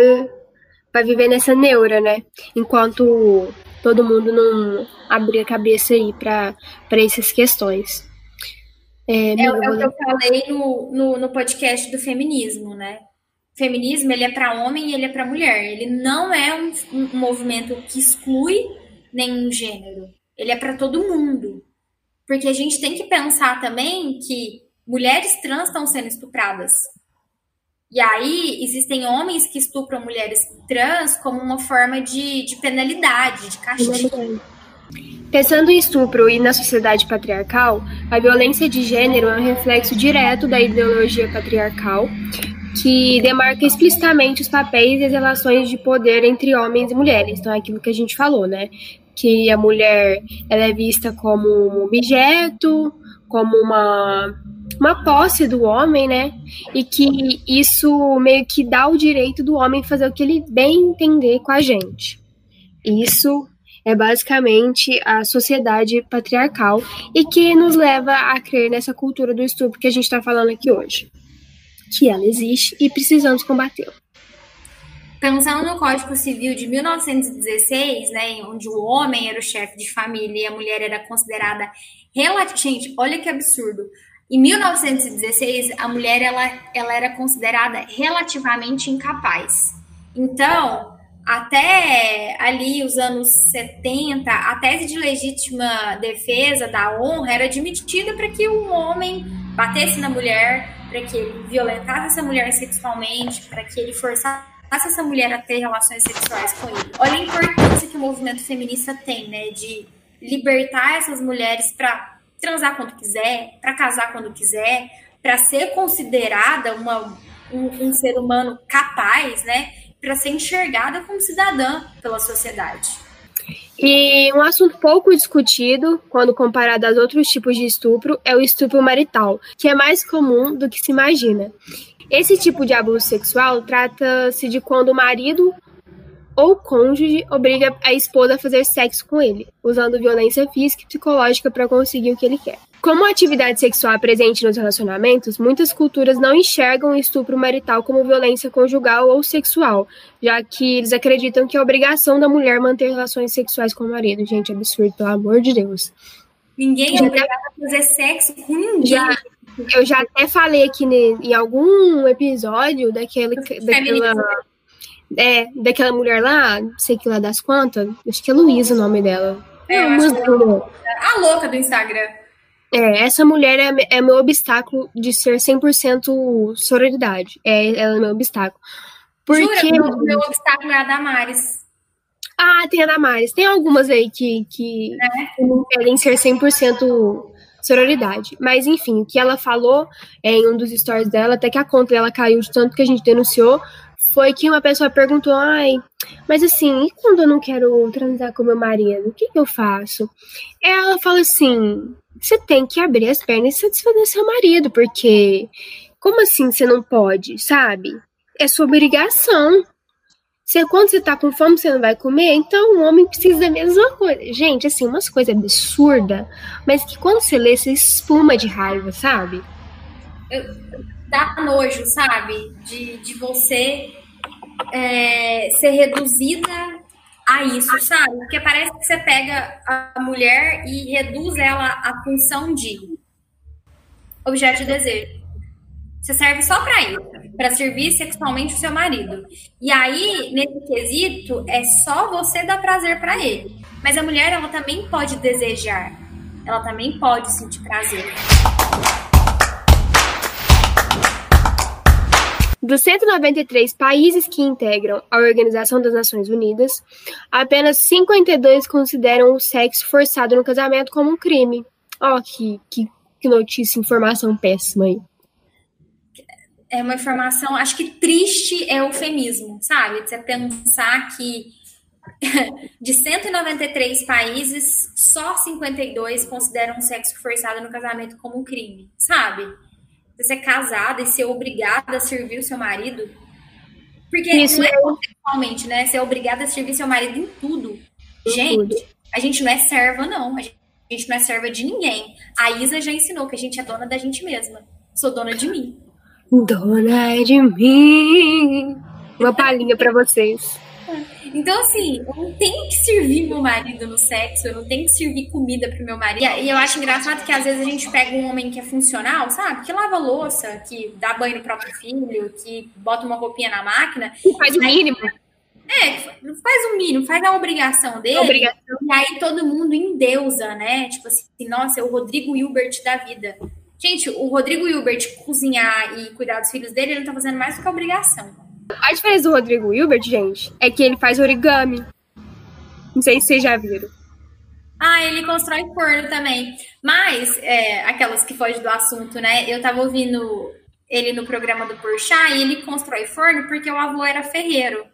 vai 0.96 1.04
viver 1.04 1.28
nessa 1.28 1.54
neura, 1.54 2.00
né? 2.00 2.22
Enquanto 2.54 3.52
todo 3.82 4.02
mundo 4.02 4.32
não 4.32 4.86
abrir 5.10 5.40
a 5.40 5.44
cabeça 5.44 5.92
aí 5.92 6.10
para 6.14 6.56
essas 6.92 7.32
questões. 7.32 8.08
É, 9.06 9.34
é, 9.34 9.44
é 9.44 9.52
o 9.52 9.60
que 9.60 9.84
eu 9.84 9.92
falei 9.92 10.44
no, 10.48 10.92
no, 10.92 11.18
no, 11.18 11.28
podcast 11.28 11.90
do 11.92 11.98
feminismo, 11.98 12.74
né? 12.74 13.00
Feminismo 13.54 14.10
ele 14.10 14.24
é 14.24 14.32
para 14.32 14.64
homem 14.64 14.90
e 14.90 14.94
ele 14.94 15.04
é 15.04 15.08
para 15.10 15.26
mulher. 15.26 15.64
Ele 15.64 15.86
não 15.86 16.32
é 16.32 16.58
um, 16.58 16.72
um 16.92 17.18
movimento 17.18 17.76
que 17.88 17.98
exclui 17.98 18.56
nenhum 19.12 19.52
gênero. 19.52 20.08
Ele 20.36 20.50
é 20.50 20.56
para 20.56 20.78
todo 20.78 21.06
mundo. 21.06 21.62
Porque 22.26 22.48
a 22.48 22.54
gente 22.54 22.80
tem 22.80 22.94
que 22.94 23.04
pensar 23.04 23.60
também 23.60 24.18
que 24.18 24.62
mulheres 24.86 25.40
trans 25.42 25.68
estão 25.68 25.86
sendo 25.86 26.08
estupradas. 26.08 26.72
E 27.90 28.00
aí 28.00 28.64
existem 28.64 29.06
homens 29.06 29.46
que 29.46 29.58
estupram 29.58 30.00
mulheres 30.00 30.40
trans 30.68 31.16
como 31.18 31.40
uma 31.40 31.58
forma 31.58 32.00
de, 32.00 32.44
de 32.44 32.56
penalidade, 32.56 33.48
de 33.48 33.58
castigo. 33.58 34.40
Pensando 35.30 35.70
em 35.70 35.78
estupro 35.78 36.28
e 36.28 36.38
na 36.38 36.52
sociedade 36.52 37.06
patriarcal, 37.06 37.82
a 38.10 38.18
violência 38.18 38.68
de 38.68 38.82
gênero 38.82 39.28
é 39.28 39.38
um 39.38 39.44
reflexo 39.44 39.94
direto 39.94 40.48
da 40.48 40.60
ideologia 40.60 41.30
patriarcal, 41.32 42.08
que 42.82 43.20
demarca 43.22 43.64
explicitamente 43.64 44.42
os 44.42 44.48
papéis 44.48 45.00
e 45.00 45.04
as 45.04 45.12
relações 45.12 45.68
de 45.68 45.78
poder 45.78 46.24
entre 46.24 46.54
homens 46.54 46.90
e 46.90 46.94
mulheres. 46.94 47.40
Então, 47.40 47.52
é 47.52 47.58
aquilo 47.58 47.80
que 47.80 47.90
a 47.90 47.94
gente 47.94 48.16
falou, 48.16 48.46
né? 48.46 48.68
Que 49.14 49.50
a 49.50 49.56
mulher 49.56 50.22
ela 50.48 50.64
é 50.64 50.72
vista 50.72 51.12
como 51.12 51.48
um 51.48 51.84
objeto, 51.84 52.92
como 53.28 53.56
uma, 53.56 54.34
uma 54.80 55.04
posse 55.04 55.46
do 55.46 55.62
homem, 55.62 56.08
né? 56.08 56.32
E 56.74 56.84
que 56.84 57.40
isso 57.46 58.18
meio 58.20 58.44
que 58.44 58.64
dá 58.64 58.86
o 58.88 58.96
direito 58.96 59.42
do 59.42 59.54
homem 59.54 59.82
fazer 59.82 60.06
o 60.06 60.12
que 60.12 60.22
ele 60.22 60.44
bem 60.48 60.90
entender 60.90 61.40
com 61.40 61.52
a 61.52 61.60
gente. 61.60 62.20
Isso 62.84 63.48
é 63.84 63.94
basicamente 63.94 65.00
a 65.04 65.24
sociedade 65.24 66.04
patriarcal 66.10 66.82
e 67.14 67.24
que 67.24 67.54
nos 67.54 67.76
leva 67.76 68.12
a 68.12 68.40
crer 68.40 68.70
nessa 68.70 68.92
cultura 68.92 69.32
do 69.32 69.42
estupro 69.42 69.78
que 69.78 69.86
a 69.86 69.90
gente 69.90 70.04
está 70.04 70.20
falando 70.20 70.50
aqui 70.50 70.70
hoje 70.70 71.10
que 71.90 72.08
ela 72.08 72.24
existe 72.24 72.76
e 72.80 72.90
precisamos 72.90 73.42
combatê-la. 73.42 73.92
Pensando 75.20 75.66
no 75.66 75.78
Código 75.78 76.14
Civil 76.14 76.54
de 76.54 76.66
1916, 76.66 78.10
né, 78.10 78.42
onde 78.44 78.68
o 78.68 78.78
homem 78.84 79.28
era 79.28 79.38
o 79.38 79.42
chefe 79.42 79.76
de 79.76 79.90
família 79.92 80.42
e 80.42 80.46
a 80.46 80.50
mulher 80.50 80.82
era 80.82 81.00
considerada 81.06 81.70
relativamente. 82.14 82.94
Olha 82.98 83.18
que 83.18 83.28
absurdo. 83.28 83.88
Em 84.28 84.40
1916, 84.40 85.70
a 85.78 85.86
mulher 85.86 86.20
ela, 86.20 86.50
ela 86.74 86.92
era 86.92 87.10
considerada 87.10 87.86
relativamente 87.88 88.90
incapaz. 88.90 89.72
Então, 90.16 90.96
até 91.24 92.36
ali 92.40 92.84
os 92.84 92.96
anos 92.98 93.28
70, 93.52 94.28
a 94.28 94.56
tese 94.56 94.86
de 94.86 94.98
legítima 94.98 95.96
defesa 96.00 96.66
da 96.66 97.00
honra 97.00 97.34
era 97.34 97.44
admitida 97.44 98.14
para 98.14 98.28
que 98.30 98.48
o 98.48 98.68
homem 98.68 99.24
batesse 99.54 100.00
na 100.00 100.08
mulher, 100.08 100.74
para 100.88 101.02
que 101.02 101.16
ele 101.16 101.44
violentasse 101.48 102.06
essa 102.06 102.22
mulher 102.22 102.52
sexualmente, 102.52 103.42
para 103.42 103.62
que 103.62 103.78
ele 103.78 103.92
forçasse 103.92 104.44
essa 104.72 105.02
mulher 105.04 105.32
a 105.32 105.38
ter 105.38 105.58
relações 105.58 106.02
sexuais 106.02 106.52
com 106.54 106.68
ele. 106.68 106.90
Olha 106.98 107.12
a 107.12 107.18
importância 107.18 107.88
que 107.88 107.96
o 107.96 108.00
movimento 108.00 108.42
feminista 108.42 108.92
tem, 108.92 109.28
né, 109.28 109.50
de 109.50 109.86
libertar 110.20 110.98
essas 110.98 111.20
mulheres 111.20 111.72
para 111.72 112.15
transar 112.46 112.76
quando 112.76 112.94
quiser, 112.94 113.58
para 113.60 113.74
casar 113.74 114.12
quando 114.12 114.32
quiser, 114.32 114.88
para 115.20 115.36
ser 115.36 115.74
considerada 115.74 116.76
uma, 116.76 117.18
um, 117.52 117.88
um 117.88 117.92
ser 117.92 118.16
humano 118.16 118.56
capaz, 118.68 119.42
né, 119.44 119.72
para 120.00 120.14
ser 120.14 120.30
enxergada 120.30 121.00
como 121.00 121.20
cidadã 121.20 121.82
pela 122.00 122.20
sociedade. 122.20 122.90
E 123.78 124.32
um 124.32 124.40
assunto 124.40 124.78
pouco 124.78 125.10
discutido, 125.10 126.00
quando 126.08 126.32
comparado 126.32 126.86
aos 126.86 126.96
outros 126.96 127.26
tipos 127.28 127.56
de 127.56 127.66
estupro, 127.66 128.18
é 128.24 128.34
o 128.36 128.40
estupro 128.40 128.80
marital, 128.80 129.40
que 129.58 129.68
é 129.68 129.74
mais 129.74 130.08
comum 130.08 130.54
do 130.54 130.68
que 130.68 130.80
se 130.80 130.92
imagina. 130.92 131.52
Esse 132.08 132.38
tipo 132.38 132.64
de 132.64 132.72
abuso 132.72 133.06
sexual 133.06 133.62
trata-se 133.62 134.48
de 134.48 134.60
quando 134.60 134.90
o 134.90 134.94
marido 134.94 135.52
ou 136.36 136.54
cônjuge 136.54 137.24
obriga 137.30 137.74
a 137.82 137.94
esposa 137.94 138.34
a 138.34 138.38
fazer 138.38 138.64
sexo 138.64 139.06
com 139.06 139.20
ele, 139.20 139.48
usando 139.62 139.98
violência 139.98 140.46
física 140.48 140.82
e 140.82 140.86
psicológica 140.86 141.50
para 141.50 141.66
conseguir 141.66 142.12
o 142.12 142.16
que 142.16 142.26
ele 142.26 142.38
quer. 142.38 142.58
Como 142.82 143.04
a 143.04 143.10
atividade 143.10 143.58
sexual 143.58 143.94
é 143.94 143.98
presente 143.98 144.44
nos 144.44 144.56
relacionamentos, 144.56 145.38
muitas 145.38 145.72
culturas 145.72 146.20
não 146.20 146.34
enxergam 146.34 146.90
o 146.92 146.94
estupro 146.94 147.36
marital 147.36 147.82
como 147.82 148.04
violência 148.04 148.50
conjugal 148.50 149.08
ou 149.08 149.22
sexual, 149.22 149.88
já 150.22 150.42
que 150.44 150.76
eles 150.76 150.92
acreditam 150.92 151.48
que 151.48 151.56
é 151.56 151.60
obrigação 151.60 152.20
da 152.20 152.28
mulher 152.28 152.60
manter 152.60 152.90
relações 152.90 153.32
sexuais 153.32 153.74
com 153.74 153.84
o 153.84 153.90
marido. 153.90 154.24
Gente, 154.24 154.52
absurdo, 154.52 154.94
pelo 154.96 155.08
amor 155.08 155.40
de 155.40 155.54
Deus. 155.54 155.92
Ninguém 156.56 156.98
é 156.98 157.02
obrigado 157.02 157.28
a 157.28 157.60
fazer 157.60 157.82
sexo 157.82 158.34
com 158.34 158.54
ninguém. 158.54 158.86
Já, 158.86 159.16
eu 159.74 159.84
já 159.84 160.00
até 160.00 160.28
falei 160.28 160.64
aqui 160.64 160.84
em 160.84 161.34
algum 161.34 162.06
episódio 162.06 162.92
daquele, 162.92 163.34
daquela, 163.34 164.44
é, 165.16 165.46
daquela 165.54 165.92
mulher 165.92 166.22
lá, 166.22 166.58
sei 166.78 166.96
que 166.96 167.08
lá 167.08 167.18
das 167.18 167.40
quantas, 167.40 167.88
acho 168.08 168.22
que 168.22 168.30
é 168.30 168.34
Luísa 168.34 168.74
o 168.74 168.78
nome 168.78 169.02
dela. 169.02 169.44
É, 169.68 169.76
é 169.76 169.86
a 169.86 171.20
louca 171.20 171.48
do 171.48 171.56
Instagram. 171.56 172.08
É, 172.72 173.04
essa 173.04 173.24
mulher 173.24 173.58
é, 173.58 173.96
é 173.96 174.00
meu 174.00 174.16
obstáculo 174.16 174.90
de 174.94 175.12
ser 175.12 175.36
100% 175.36 176.56
sororidade. 176.56 177.40
É, 177.44 177.68
ela 177.78 177.96
é 177.96 178.00
meu 178.00 178.10
obstáculo. 178.10 178.60
Porque... 179.24 179.68
Jura, 179.68 179.96
meu, 179.96 180.18
obstáculo 180.18 180.70
é 180.70 180.78
a 180.78 180.84
Damares. 180.84 181.64
Ah, 182.38 182.66
tem 182.70 182.82
a 182.82 182.86
Damares. 182.86 183.32
Tem 183.32 183.46
algumas 183.46 183.88
aí 183.88 184.10
que, 184.10 184.46
que, 184.50 184.96
é. 185.00 185.42
não 185.42 185.64
querem 185.70 185.96
ser 185.96 186.14
100% 186.14 187.24
sororidade. 187.62 188.36
Mas, 188.40 188.66
enfim, 188.66 189.00
o 189.00 189.06
que 189.06 189.18
ela 189.18 189.36
falou 189.36 189.88
é, 190.22 190.32
em 190.32 190.48
um 190.48 190.56
dos 190.56 190.70
stories 190.70 191.08
dela, 191.08 191.34
até 191.34 191.50
que 191.50 191.58
a 191.58 191.64
conta 191.64 191.94
dela 191.94 192.12
caiu 192.12 192.40
de 192.40 192.50
tanto 192.52 192.76
que 192.76 192.82
a 192.82 192.86
gente 192.86 193.02
denunciou, 193.02 193.60
foi 194.16 194.32
que 194.32 194.48
uma 194.48 194.62
pessoa 194.62 194.88
perguntou: 194.88 195.34
ai, 195.34 195.74
mas 196.26 196.42
assim, 196.42 196.86
e 196.86 196.90
quando 196.90 197.20
eu 197.20 197.28
não 197.28 197.38
quero 197.38 197.90
transar 197.92 198.32
com 198.32 198.42
meu 198.42 198.56
marido? 198.56 199.10
O 199.10 199.12
que, 199.12 199.28
que 199.28 199.38
eu 199.38 199.44
faço? 199.44 200.08
Ela 200.62 200.98
fala 200.98 201.20
assim: 201.20 201.94
você 202.18 202.38
tem 202.38 202.66
que 202.66 202.80
abrir 202.80 203.10
as 203.10 203.22
pernas 203.22 203.56
e 203.56 203.60
satisfazer 203.60 204.06
seu 204.06 204.24
marido, 204.24 204.70
porque 204.70 205.50
como 206.00 206.22
assim 206.22 206.50
você 206.50 206.64
não 206.64 206.82
pode, 206.82 207.38
sabe? 207.38 207.90
É 208.40 208.48
sua 208.48 208.64
obrigação. 208.64 209.62
Se 210.46 210.64
quando 210.66 210.88
você 210.88 211.00
tá 211.00 211.14
com 211.14 211.30
fome, 211.30 211.58
você 211.58 211.70
não 211.70 211.80
vai 211.80 211.94
comer, 211.94 212.32
então 212.32 212.76
o 212.76 212.82
homem 212.84 213.06
precisa 213.06 213.40
da 213.40 213.50
mesma 213.50 213.90
coisa. 213.96 214.32
Gente, 214.32 214.66
assim, 214.66 214.86
umas 214.86 215.10
coisas 215.10 215.36
absurdas, 215.36 216.24
mas 216.66 216.84
que 216.84 216.96
quando 216.96 217.20
você 217.20 217.36
lê, 217.36 217.54
você 217.54 217.72
espuma 217.72 218.34
de 218.36 218.46
raiva, 218.46 218.92
sabe? 218.92 219.42
Eu, 220.30 220.44
dá 221.08 221.42
nojo, 221.44 221.84
sabe? 221.86 222.54
De, 222.64 222.96
de 222.98 223.14
você 223.14 223.92
é, 224.72 225.48
ser 225.58 225.70
reduzida 225.70 226.50
a 227.28 227.42
isso, 227.42 227.78
sabe? 227.80 228.16
Porque 228.18 228.40
parece 228.40 228.72
que 228.72 228.84
você 228.84 228.98
pega 228.98 229.60
a 229.66 230.00
mulher 230.00 230.64
e 230.66 230.92
reduz 230.92 231.36
ela 231.36 231.66
à 231.66 232.02
função 232.04 232.54
de 232.54 232.78
objeto 234.24 234.58
de 234.58 234.66
desejo. 234.66 235.26
Você 236.00 236.14
serve 236.14 236.42
só 236.42 236.60
para 236.62 236.82
isso, 236.82 237.00
para 237.36 237.50
servir 237.50 237.90
sexualmente 237.92 238.54
o 238.54 238.58
seu 238.58 238.70
marido. 238.70 239.26
E 239.60 239.72
aí, 239.72 240.30
nesse 240.32 240.60
quesito, 240.66 241.44
é 241.48 241.64
só 241.84 242.08
você 242.10 242.44
dar 242.44 242.60
prazer 242.60 243.00
para 243.00 243.18
ele. 243.18 243.56
Mas 243.82 243.98
a 243.98 244.04
mulher, 244.04 244.32
ela 244.32 244.48
também 244.48 244.86
pode 244.88 245.16
desejar. 245.16 245.92
Ela 246.46 246.60
também 246.60 246.96
pode 247.00 247.32
sentir 247.32 247.60
prazer. 247.60 248.04
Dos 252.62 252.82
193 252.82 253.74
países 253.74 254.26
que 254.26 254.42
integram 254.42 255.02
a 255.10 255.18
Organização 255.18 255.80
das 255.80 255.92
Nações 255.92 256.28
Unidas, 256.28 256.82
apenas 257.30 257.78
52 257.78 258.66
consideram 258.66 259.34
o 259.34 259.40
sexo 259.40 259.86
forçado 259.86 260.34
no 260.34 260.44
casamento 260.44 260.90
como 260.90 261.10
um 261.10 261.16
crime. 261.16 261.64
Ó, 262.00 262.16
oh, 262.16 262.22
que, 262.22 262.60
que, 262.70 262.90
que 263.20 263.28
notícia, 263.28 263.78
informação 263.78 264.36
péssima 264.36 264.86
aí. 264.86 264.98
É 266.68 266.82
uma 266.82 266.94
informação, 266.94 267.54
acho 267.54 267.76
que 267.76 267.90
triste 267.90 268.68
é 268.68 268.78
eufemismo, 268.78 269.58
sabe? 269.62 270.00
Você 270.00 270.18
pensar 270.18 271.16
que 271.16 271.46
de 272.80 272.92
193 272.92 274.04
países, 274.04 274.92
só 274.96 275.36
52 275.36 276.24
consideram 276.24 276.78
o 276.78 276.82
sexo 276.82 277.20
forçado 277.20 277.60
no 277.60 277.70
casamento 277.70 278.16
como 278.16 278.38
um 278.38 278.44
crime, 278.44 278.90
sabe? 278.98 279.46
Você 280.16 280.24
ser 280.24 280.36
casada 280.38 281.02
e 281.02 281.06
ser 281.06 281.24
obrigada 281.24 281.96
a 281.96 282.00
servir 282.00 282.38
o 282.38 282.42
seu 282.42 282.56
marido. 282.56 283.08
Porque 284.10 284.30
Isso 284.30 284.58
não 284.58 284.66
é 284.66 284.96
sexualmente, 285.04 285.68
né? 285.68 285.86
Ser 285.86 286.00
obrigada 286.00 286.44
a 286.44 286.46
servir 286.46 286.74
seu 286.74 286.86
marido 286.86 287.18
em 287.18 287.26
tudo. 287.40 287.78
Gente, 288.26 288.86
a 289.12 289.20
gente 289.20 289.42
não 289.42 289.52
é 289.52 289.58
serva, 289.58 290.06
não. 290.06 290.36
A 290.36 290.42
gente 290.90 291.08
não 291.08 291.16
é 291.16 291.18
serva 291.20 291.50
de 291.50 291.64
ninguém. 291.64 292.14
A 292.38 292.52
Isa 292.52 292.80
já 292.80 292.92
ensinou 292.92 293.26
que 293.26 293.36
a 293.36 293.38
gente 293.38 293.60
é 293.60 293.62
dona 293.62 293.86
da 293.86 293.98
gente 293.98 294.24
mesma. 294.24 294.60
Sou 294.94 295.14
dona 295.14 295.34
de 295.34 295.48
mim. 295.48 295.78
Dona 296.30 297.22
de 297.22 297.40
mim. 297.42 298.76
Uma 299.18 299.34
palhinha 299.34 299.76
para 299.76 299.92
vocês. 299.92 300.58
Então, 301.36 301.60
assim, 301.60 301.98
eu 301.98 302.14
não 302.14 302.32
tenho 302.32 302.66
que 302.66 302.76
servir 302.76 303.28
meu 303.28 303.42
marido 303.42 303.86
no 303.86 303.98
sexo, 303.98 304.48
eu 304.48 304.54
não 304.54 304.64
tenho 304.66 304.86
que 304.86 304.92
servir 304.92 305.30
comida 305.30 305.68
pro 305.68 305.84
meu 305.84 305.98
marido. 305.98 306.24
E 306.24 306.48
eu 306.48 306.56
acho 306.56 306.78
engraçado 306.78 307.26
que 307.26 307.30
às 307.30 307.44
vezes 307.44 307.60
a 307.60 307.64
gente 307.64 307.90
pega 307.90 308.16
um 308.16 308.30
homem 308.30 308.50
que 308.50 308.58
é 308.58 308.62
funcional, 308.62 309.30
sabe? 309.30 309.66
Que 309.66 309.70
lava 309.70 309.98
louça, 309.98 310.48
que 310.66 310.94
dá 310.96 311.12
banho 311.12 311.36
no 311.36 311.44
próprio 311.44 311.74
filho, 311.74 312.32
que 312.42 312.70
bota 312.76 313.04
uma 313.04 313.16
roupinha 313.16 313.50
na 313.50 313.62
máquina. 313.62 314.14
Faz 314.38 314.56
o 314.56 314.60
mínimo. 314.60 314.96
É, 315.68 315.98
faz 315.98 316.72
o 316.72 316.78
mínimo, 316.78 317.04
faz 317.04 317.22
a 317.22 317.36
obrigação 317.36 318.00
dele. 318.00 318.18
Obrigação. 318.18 318.78
E 318.80 318.92
aí 318.92 319.18
todo 319.18 319.44
mundo 319.44 319.74
endeusa, 319.74 320.54
né? 320.54 320.88
Tipo 320.88 321.08
assim, 321.08 321.26
nossa, 321.48 321.80
é 321.80 321.82
o 321.82 321.90
Rodrigo 321.90 322.34
Hilbert 322.34 322.82
da 322.82 322.96
vida. 322.96 323.36
Gente, 323.78 324.08
o 324.08 324.26
Rodrigo 324.28 324.66
Hilbert 324.66 325.22
cozinhar 325.22 325.98
e 325.98 326.14
cuidar 326.14 326.40
dos 326.40 326.50
filhos 326.50 326.72
dele, 326.72 326.92
ele 326.92 327.00
não 327.00 327.06
tá 327.06 327.12
fazendo 327.12 327.36
mais 327.36 327.56
do 327.56 327.62
que 327.62 327.68
a 327.68 327.70
obrigação. 327.70 328.45
A 328.70 328.92
diferença 328.92 329.24
do 329.24 329.34
Rodrigo 329.34 329.72
Hilbert, 329.72 330.02
gente, 330.02 330.52
é 330.60 330.70
que 330.70 330.82
ele 330.82 330.96
faz 330.96 331.18
origami. 331.18 331.84
Não 332.94 333.02
sei 333.02 333.20
se 333.20 333.28
vocês 333.28 333.42
já 333.42 333.56
viram. 333.56 333.88
Ah, 334.80 335.04
ele 335.04 335.24
constrói 335.24 335.64
forno 335.74 336.08
também. 336.08 336.56
Mas, 336.82 337.36
é, 337.38 337.84
aquelas 337.84 338.24
que 338.24 338.34
fogem 338.34 338.60
do 338.60 338.68
assunto, 338.68 339.20
né? 339.20 339.48
Eu 339.50 339.60
tava 339.62 339.80
ouvindo 339.80 340.52
ele 340.88 341.12
no 341.12 341.26
programa 341.26 341.66
do 341.66 341.76
Porchat 341.76 342.32
e 342.32 342.42
ele 342.42 342.62
constrói 342.62 343.06
forno 343.06 343.48
porque 343.48 343.70
o 343.70 343.76
avô 343.76 344.04
era 344.04 344.22
ferreiro. 344.22 344.86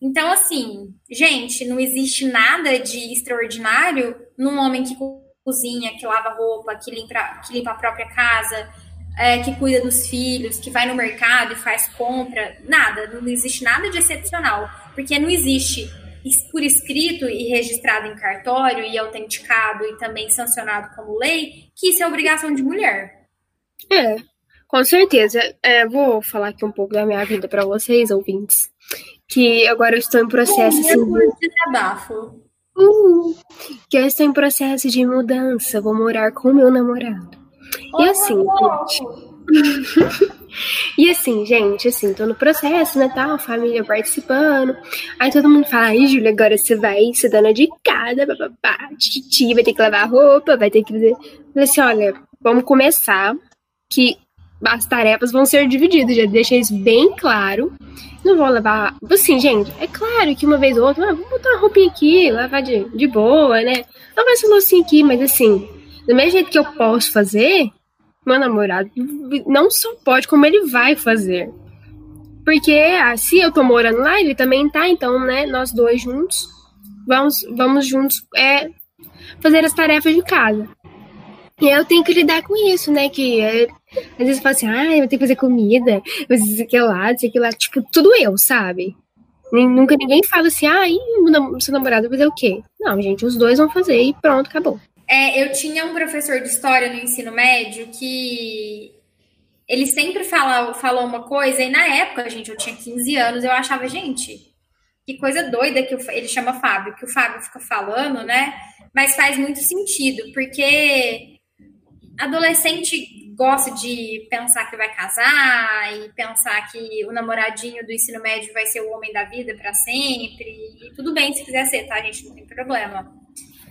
Então, 0.00 0.30
assim, 0.30 0.94
gente, 1.10 1.64
não 1.64 1.80
existe 1.80 2.26
nada 2.26 2.78
de 2.78 3.12
extraordinário 3.12 4.14
num 4.38 4.58
homem 4.58 4.84
que 4.84 4.96
cozinha, 5.44 5.96
que 5.96 6.06
lava 6.06 6.30
roupa, 6.30 6.74
que 6.76 6.90
limpa, 6.90 7.40
que 7.46 7.52
limpa 7.54 7.70
a 7.70 7.76
própria 7.76 8.08
casa, 8.08 8.68
é, 9.16 9.38
que 9.38 9.54
cuida 9.56 9.80
dos 9.80 10.06
filhos, 10.08 10.58
que 10.58 10.70
vai 10.70 10.86
no 10.86 10.94
mercado 10.94 11.54
e 11.54 11.56
faz 11.56 11.88
compra, 11.88 12.58
nada, 12.68 13.06
não 13.06 13.26
existe 13.28 13.64
nada 13.64 13.90
de 13.90 13.98
excepcional, 13.98 14.68
porque 14.94 15.18
não 15.18 15.30
existe 15.30 15.90
por 16.50 16.62
escrito 16.62 17.26
e 17.28 17.48
registrado 17.48 18.08
em 18.08 18.16
cartório 18.16 18.84
e 18.84 18.98
autenticado 18.98 19.84
e 19.84 19.96
também 19.96 20.28
sancionado 20.28 20.94
como 20.94 21.18
lei, 21.18 21.70
que 21.74 21.90
isso 21.90 22.02
é 22.02 22.06
obrigação 22.06 22.52
de 22.52 22.62
mulher. 22.62 23.28
É, 23.90 24.16
com 24.66 24.84
certeza. 24.84 25.40
É, 25.62 25.86
vou 25.86 26.20
falar 26.20 26.48
aqui 26.48 26.64
um 26.64 26.72
pouco 26.72 26.92
da 26.92 27.06
minha 27.06 27.24
vida 27.24 27.46
para 27.48 27.64
vocês, 27.64 28.10
ouvintes, 28.10 28.68
que 29.28 29.66
agora 29.68 29.94
eu 29.94 30.00
estou 30.00 30.20
em 30.20 30.28
processo 30.28 30.80
assim, 30.80 31.04
de 31.04 31.48
desabafo. 31.48 32.42
Uhum, 32.76 33.34
que 33.88 33.96
eu 33.96 34.04
estou 34.04 34.26
em 34.26 34.32
processo 34.32 34.90
de 34.90 35.06
mudança, 35.06 35.80
vou 35.80 35.94
morar 35.94 36.32
com 36.32 36.50
o 36.50 36.54
meu 36.54 36.70
namorado. 36.70 37.45
E 37.98 38.08
assim, 38.08 38.36
gente. 38.36 39.26
e 40.98 41.10
assim, 41.10 41.46
gente, 41.46 41.88
assim, 41.88 42.12
tô 42.12 42.26
no 42.26 42.34
processo, 42.34 42.98
né, 42.98 43.10
tal, 43.14 43.38
família 43.38 43.84
participando. 43.84 44.76
Aí 45.18 45.30
todo 45.30 45.48
mundo 45.48 45.66
fala, 45.66 45.86
ai, 45.86 46.06
Júlia, 46.06 46.30
agora 46.30 46.56
você 46.56 46.74
vai 46.74 47.12
ser 47.14 47.28
dona 47.28 47.52
de 47.52 47.68
casa, 47.84 48.26
papapá, 48.26 48.88
titi, 48.98 49.54
vai 49.54 49.62
ter 49.62 49.72
que 49.72 49.82
lavar 49.82 50.10
roupa, 50.10 50.56
vai 50.56 50.70
ter 50.70 50.82
que 50.82 50.92
fazer. 50.92 51.14
falei 51.52 51.64
assim, 51.64 51.80
olha, 51.80 52.14
vamos 52.40 52.64
começar, 52.64 53.36
que 53.90 54.16
as 54.64 54.86
tarefas 54.86 55.32
vão 55.32 55.44
ser 55.44 55.68
divididas, 55.68 56.16
já 56.16 56.26
deixei 56.26 56.60
isso 56.60 56.74
bem 56.74 57.14
claro. 57.16 57.72
Não 58.24 58.36
vou 58.36 58.48
levar. 58.48 58.96
Assim, 59.08 59.38
gente, 59.38 59.72
é 59.78 59.86
claro 59.86 60.34
que 60.34 60.46
uma 60.46 60.58
vez 60.58 60.76
ou 60.76 60.86
outra, 60.86 61.10
ah, 61.10 61.14
vou 61.14 61.28
botar 61.28 61.50
uma 61.50 61.60
roupinha 61.60 61.86
aqui, 61.86 62.30
lavar 62.30 62.62
de, 62.62 62.84
de 62.96 63.06
boa, 63.06 63.60
né? 63.60 63.84
Lavar 64.16 64.32
essa 64.32 64.48
loucinha 64.48 64.82
aqui, 64.82 65.04
mas 65.04 65.20
assim, 65.20 65.68
do 66.06 66.14
mesmo 66.14 66.32
jeito 66.32 66.50
que 66.50 66.58
eu 66.58 66.64
posso 66.64 67.12
fazer, 67.12 67.70
meu 68.24 68.38
namorado 68.38 68.90
não 69.46 69.70
só 69.70 69.94
pode, 70.04 70.26
como 70.26 70.44
ele 70.46 70.66
vai 70.66 70.96
fazer. 70.96 71.50
Porque 72.44 72.72
ah, 72.72 73.16
se 73.16 73.38
eu 73.38 73.52
tô 73.52 73.62
morando 73.62 73.98
lá, 73.98 74.20
ele 74.20 74.34
também 74.34 74.68
tá, 74.68 74.88
então, 74.88 75.18
né, 75.20 75.46
nós 75.46 75.72
dois 75.72 76.00
juntos, 76.00 76.46
vamos, 77.06 77.44
vamos 77.56 77.86
juntos 77.86 78.24
é, 78.36 78.70
fazer 79.40 79.64
as 79.64 79.72
tarefas 79.72 80.14
de 80.14 80.22
casa. 80.22 80.68
E 81.60 81.68
eu 81.68 81.84
tenho 81.84 82.04
que 82.04 82.12
lidar 82.12 82.42
com 82.42 82.54
isso, 82.68 82.92
né? 82.92 83.08
Que 83.08 83.40
é, 83.40 83.66
às 84.12 84.18
vezes 84.18 84.36
eu 84.36 84.42
falo 84.42 84.54
assim, 84.54 84.68
ah, 84.68 84.96
eu 84.96 85.08
tenho 85.08 85.08
que 85.08 85.18
fazer 85.18 85.36
comida, 85.36 86.02
fazer 86.28 86.44
isso 86.44 86.62
aqui 86.62 86.80
lá, 86.80 87.12
isso 87.12 87.26
aqui 87.26 87.38
lá, 87.38 87.50
tipo, 87.50 87.82
tudo 87.90 88.14
eu, 88.14 88.36
sabe? 88.36 88.94
Nunca 89.52 89.96
ninguém 89.96 90.22
fala 90.22 90.48
assim, 90.48 90.66
ah, 90.66 90.88
e 90.88 90.98
seu 91.60 91.72
namorado 91.72 92.08
vai 92.08 92.18
fazer 92.18 92.28
o 92.28 92.34
quê? 92.34 92.62
Não, 92.78 93.00
gente, 93.00 93.24
os 93.24 93.36
dois 93.36 93.58
vão 93.58 93.70
fazer 93.70 94.00
e 94.02 94.12
pronto, 94.14 94.48
acabou. 94.48 94.78
É, 95.08 95.42
eu 95.42 95.52
tinha 95.52 95.86
um 95.86 95.94
professor 95.94 96.40
de 96.40 96.48
história 96.48 96.92
no 96.92 96.98
ensino 96.98 97.30
médio 97.32 97.88
que 97.88 98.92
ele 99.68 99.86
sempre 99.86 100.24
fala, 100.24 100.74
falou 100.74 101.04
uma 101.04 101.24
coisa, 101.24 101.62
e 101.62 101.70
na 101.70 101.86
época, 101.86 102.28
gente, 102.30 102.50
eu 102.50 102.56
tinha 102.56 102.74
15 102.74 103.16
anos, 103.16 103.44
eu 103.44 103.50
achava, 103.50 103.88
gente, 103.88 104.54
que 105.04 105.16
coisa 105.18 105.50
doida 105.50 105.82
que 105.82 105.94
o, 105.94 106.10
ele 106.10 106.28
chama 106.28 106.60
Fábio, 106.60 106.94
que 106.94 107.04
o 107.04 107.08
Fábio 107.08 107.40
fica 107.40 107.60
falando, 107.60 108.24
né? 108.24 108.54
Mas 108.94 109.14
faz 109.16 109.36
muito 109.38 109.60
sentido, 109.60 110.32
porque 110.32 111.38
adolescente 112.18 113.26
gosta 113.36 113.70
de 113.72 114.26
pensar 114.30 114.68
que 114.70 114.76
vai 114.76 114.92
casar 114.94 115.92
e 115.94 116.08
pensar 116.14 116.70
que 116.72 117.04
o 117.04 117.12
namoradinho 117.12 117.84
do 117.84 117.92
ensino 117.92 118.20
médio 118.20 118.52
vai 118.52 118.64
ser 118.66 118.80
o 118.80 118.90
homem 118.90 119.12
da 119.12 119.24
vida 119.24 119.54
para 119.54 119.74
sempre. 119.74 120.48
E 120.82 120.92
tudo 120.94 121.12
bem 121.12 121.34
se 121.34 121.44
quiser 121.44 121.66
ser, 121.66 121.86
tá, 121.86 122.00
gente? 122.00 122.24
Não 122.26 122.34
tem 122.34 122.46
problema. 122.46 123.25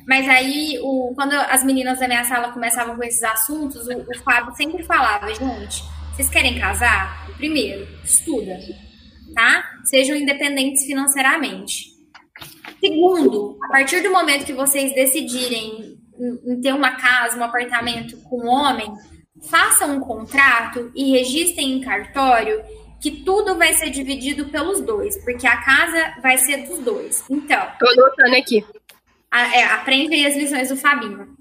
Mas 0.08 0.30
aí, 0.30 0.80
o, 0.82 1.14
quando 1.16 1.34
as 1.34 1.64
meninas 1.64 2.00
da 2.00 2.08
minha 2.08 2.24
sala 2.24 2.52
começavam 2.52 2.96
com 2.96 3.04
esses 3.04 3.24
assuntos, 3.24 3.88
o, 3.88 3.92
o 3.92 4.24
Fábio 4.24 4.56
sempre 4.56 4.84
falava, 4.84 5.34
gente, 5.34 5.84
vocês 6.14 6.30
querem 6.30 6.60
casar? 6.60 7.28
Primeiro, 7.38 7.88
estuda, 8.04 8.58
tá? 9.34 9.64
Sejam 9.84 10.16
independentes 10.16 10.86
financeiramente. 10.86 11.96
Segundo, 12.80 13.58
a 13.64 13.68
partir 13.70 14.02
do 14.02 14.12
momento 14.12 14.46
que 14.46 14.54
vocês 14.54 14.94
decidirem 14.94 15.98
em, 16.20 16.54
em 16.54 16.62
ter 16.62 16.74
uma 16.74 16.92
casa, 16.92 17.38
um 17.38 17.44
apartamento 17.44 18.18
com 18.24 18.46
um 18.46 18.48
homem, 18.48 18.94
façam 19.50 19.98
um 19.98 20.00
contrato 20.00 20.92
e 20.96 21.12
registrem 21.12 21.74
em 21.74 21.82
cartório 21.82 22.62
que 23.02 23.24
tudo 23.24 23.56
vai 23.56 23.74
ser 23.74 23.90
dividido 23.90 24.46
pelos 24.46 24.82
dois, 24.82 25.18
porque 25.24 25.46
a 25.46 25.58
casa 25.58 26.16
vai 26.22 26.38
ser 26.38 26.68
dos 26.68 26.80
dois. 26.80 27.24
Então. 27.30 27.68
Tô 27.80 27.88
anotando 27.90 28.36
aqui 28.36 28.64
é, 29.32 29.64
aprende 29.66 30.26
as 30.26 30.36
lições 30.36 30.70
do 30.70 30.78
Fabinho. 30.78 31.36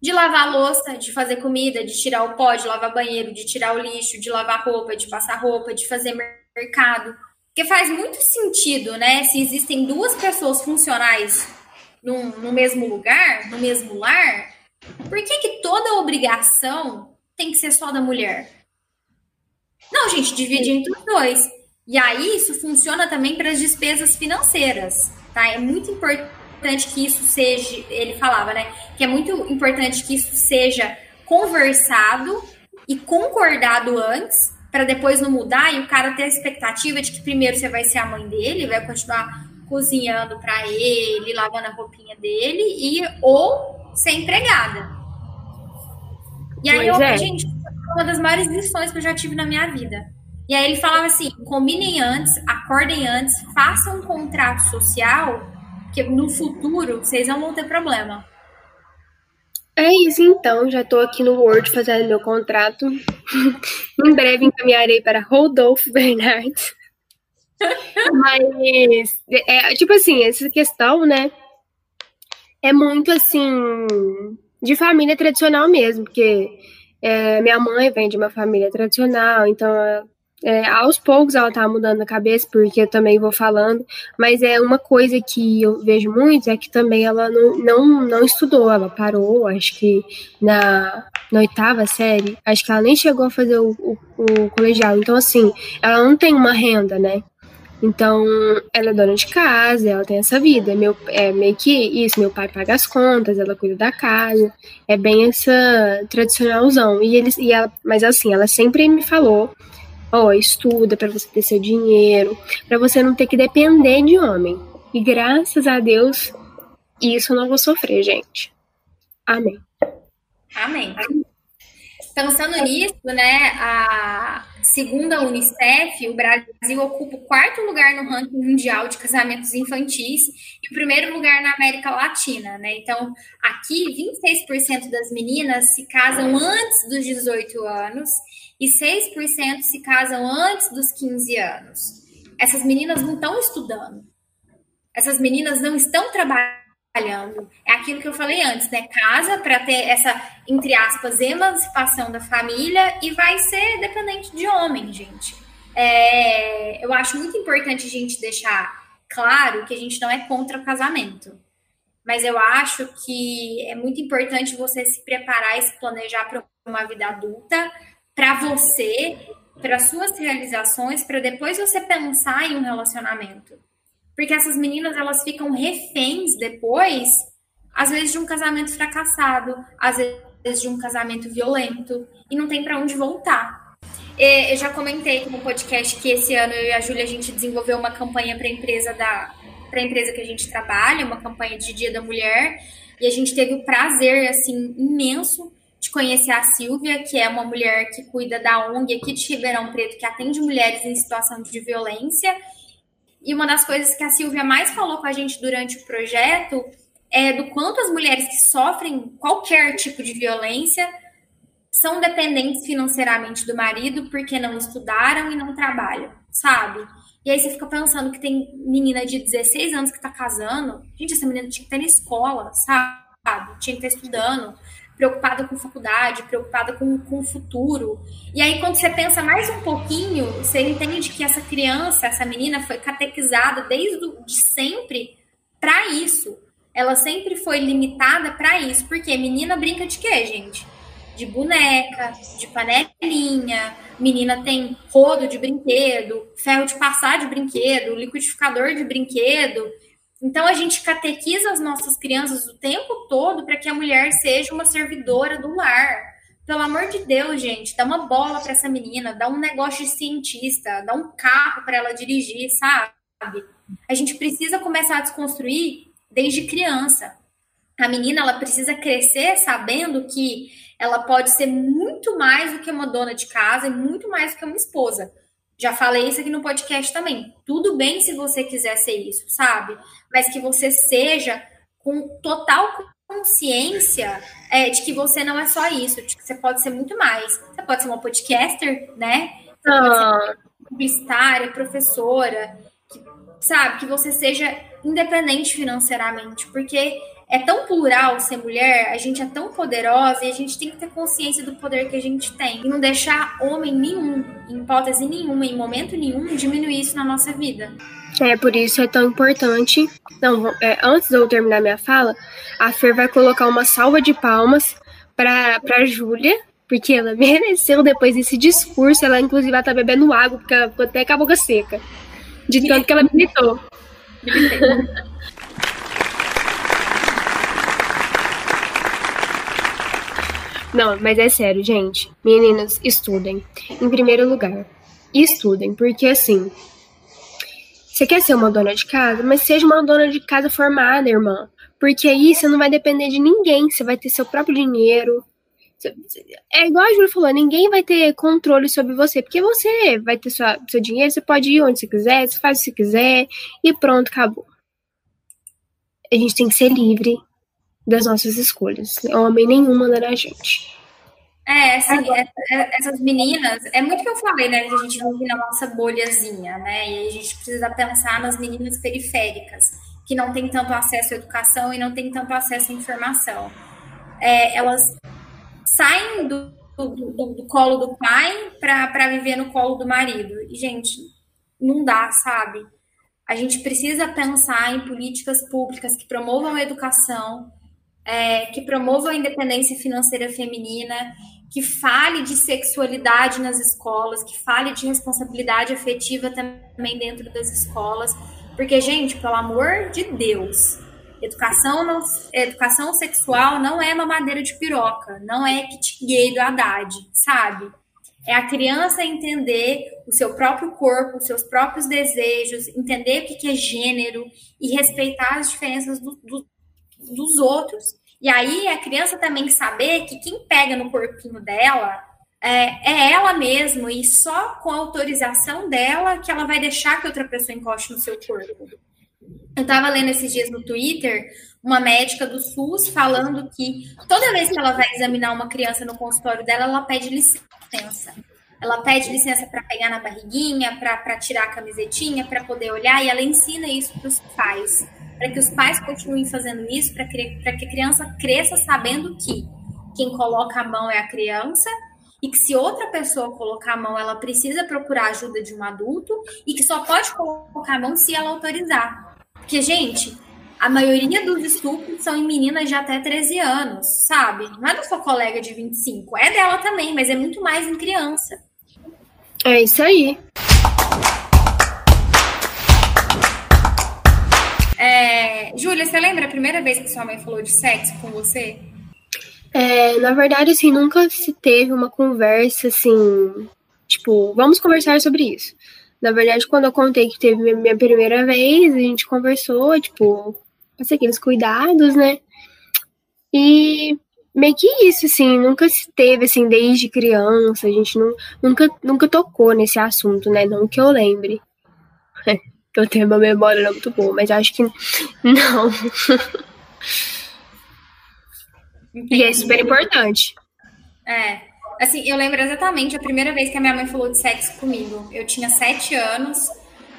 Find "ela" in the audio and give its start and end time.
81.34-81.52, 87.04-87.30, 88.70-88.88, 92.72-92.82, 95.80-96.02, 98.72-98.90, 99.90-100.04, 103.40-103.56, 107.50-107.72, 108.32-108.46, 236.72-236.94, 261.76-261.92, 268.20-268.34, 270.78-271.02, 316.94-317.14, 319.04-319.20, 320.54-320.70, 322.92-323.08, 423.12-423.32, 426.30-426.44, 434.58-434.72, 436.64-436.82, 438.60-438.82, 443.08-443.22, 453.96-454.16, 458.16-458.30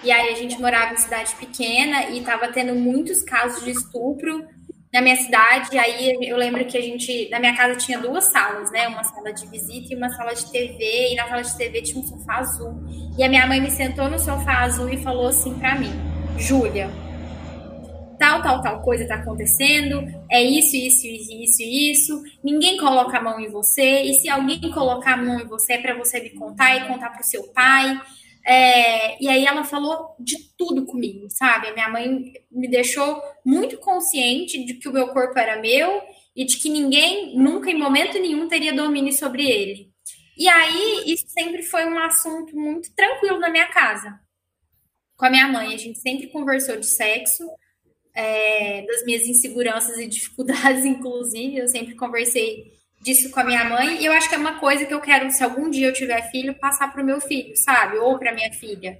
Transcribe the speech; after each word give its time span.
e 0.04 0.12
aí 0.12 0.34
a 0.34 0.36
gente 0.36 0.60
morava 0.60 0.94
em 0.94 0.98
cidade 0.98 1.34
pequena 1.36 2.10
e 2.10 2.22
tava 2.22 2.50
tendo 2.50 2.76
muitos 2.76 3.24
casos 3.24 3.64
de 3.64 3.72
estupro 3.72 4.46
na 4.94 5.02
minha 5.02 5.16
cidade, 5.16 5.76
aí 5.76 6.16
eu 6.22 6.38
lembro 6.38 6.64
que 6.66 6.78
a 6.78 6.82
gente, 6.82 7.28
na 7.32 7.40
minha 7.40 7.58
casa 7.58 7.76
tinha 7.76 7.98
duas 7.98 8.26
salas, 8.26 8.72
né? 8.72 8.88
Uma 8.88 9.04
sala 9.04 9.34
de 9.34 9.48
visita 9.48 9.92
e 9.92 9.98
uma 9.98 10.10
sala 10.10 10.36
de 10.36 10.46
TV, 10.52 11.14
e 11.14 11.16
na 11.16 11.28
sala 11.28 11.42
de 11.42 11.58
TV 11.58 11.82
tinha 11.82 12.00
um 12.00 12.08
sofá 12.08 12.36
azul. 12.36 12.76
E 13.18 13.24
a 13.24 13.28
minha 13.28 13.48
mãe 13.48 13.60
me 13.60 13.72
sentou 13.72 14.08
no 14.08 14.20
sofá 14.20 14.60
azul 14.60 14.88
e 14.88 14.98
falou 14.98 15.28
assim 15.28 15.56
para 15.56 15.74
mim: 15.80 15.92
"Júlia, 16.38 16.92
tal, 18.20 18.44
tal, 18.44 18.62
tal 18.62 18.82
coisa 18.84 19.08
tá 19.08 19.16
acontecendo, 19.16 20.08
é 20.30 20.44
isso, 20.44 20.76
isso, 20.76 21.08
isso, 21.08 21.64
isso. 21.64 22.24
Ninguém 22.44 22.78
coloca 22.78 23.18
a 23.18 23.22
mão 23.22 23.40
em 23.40 23.50
você, 23.50 24.04
e 24.04 24.14
se 24.14 24.30
alguém 24.30 24.62
colocar 24.72 25.14
a 25.14 25.18
mão 25.18 25.40
em 25.40 25.48
você 25.48 25.74
é 25.74 25.82
para 25.82 25.96
você 25.96 26.20
me 26.20 26.30
contar 26.30 26.76
e 26.76 26.88
contar 26.88 27.10
pro 27.10 27.24
seu 27.24 27.42
pai. 27.52 28.00
É, 28.46 29.24
e 29.24 29.30
aí 29.30 29.46
ela 29.46 29.64
falou 29.64 30.16
de 30.20 30.38
tudo 30.58 30.86
comigo, 30.86 31.28
sabe? 31.30 31.72
Minha 31.72 31.90
mãe 31.90 32.34
me 32.52 32.68
deixou 32.68 33.22
muito 33.46 33.78
consciente 33.78 34.66
de 34.66 34.74
que 34.76 34.90
o 34.90 34.94
meu 34.94 35.08
corpo 35.10 35.38
era 35.40 35.62
meu 35.62 36.02
e 36.36 36.46
de 36.46 36.58
que 36.58 36.70
ninguém, 36.70 37.38
nunca, 37.38 37.70
em 37.70 37.78
momento 37.78 38.20
nenhum, 38.20 38.48
teria 38.48 38.74
domínio 38.74 39.14
sobre 39.14 39.50
ele. 39.50 39.92
E 40.38 40.48
aí, 40.50 41.04
isso 41.06 41.26
sempre 41.28 41.62
foi 41.62 41.86
um 41.86 41.98
assunto 42.00 42.56
muito 42.56 42.94
tranquilo 42.96 43.40
na 43.40 43.50
minha 43.50 43.68
casa. 43.68 44.20
Com 45.16 45.26
a 45.26 45.30
minha 45.30 45.48
mãe, 45.48 45.74
a 45.74 45.78
gente 45.78 46.00
sempre 46.00 46.28
conversou 46.28 46.76
de 46.76 46.88
sexo, 46.88 47.48
é, 48.16 48.82
das 48.86 49.06
minhas 49.06 49.28
inseguranças 49.28 49.98
e 49.98 50.08
dificuldades, 50.08 50.84
inclusive. 50.86 51.58
Eu 51.58 51.68
sempre 51.68 51.96
conversei 51.96 52.74
disso 53.04 53.30
com 53.30 53.40
a 53.42 53.44
minha 53.44 53.66
mãe. 53.66 54.02
E 54.02 54.06
eu 54.06 54.14
acho 54.14 54.30
que 54.30 54.36
é 54.36 54.38
uma 54.38 54.60
coisa 54.60 54.86
que 54.86 54.94
eu 54.94 55.02
quero, 55.02 55.30
se 55.30 55.44
algum 55.44 55.70
dia 55.70 55.88
eu 55.88 55.94
tiver 55.94 56.32
filho, 56.32 56.56
passar 56.56 56.92
para 56.92 57.04
o 57.04 57.06
meu 57.06 57.20
filho, 57.20 57.56
sabe? 57.58 57.98
Ou 57.98 58.18
para 58.18 58.34
minha 58.34 58.52
filha. 58.54 58.98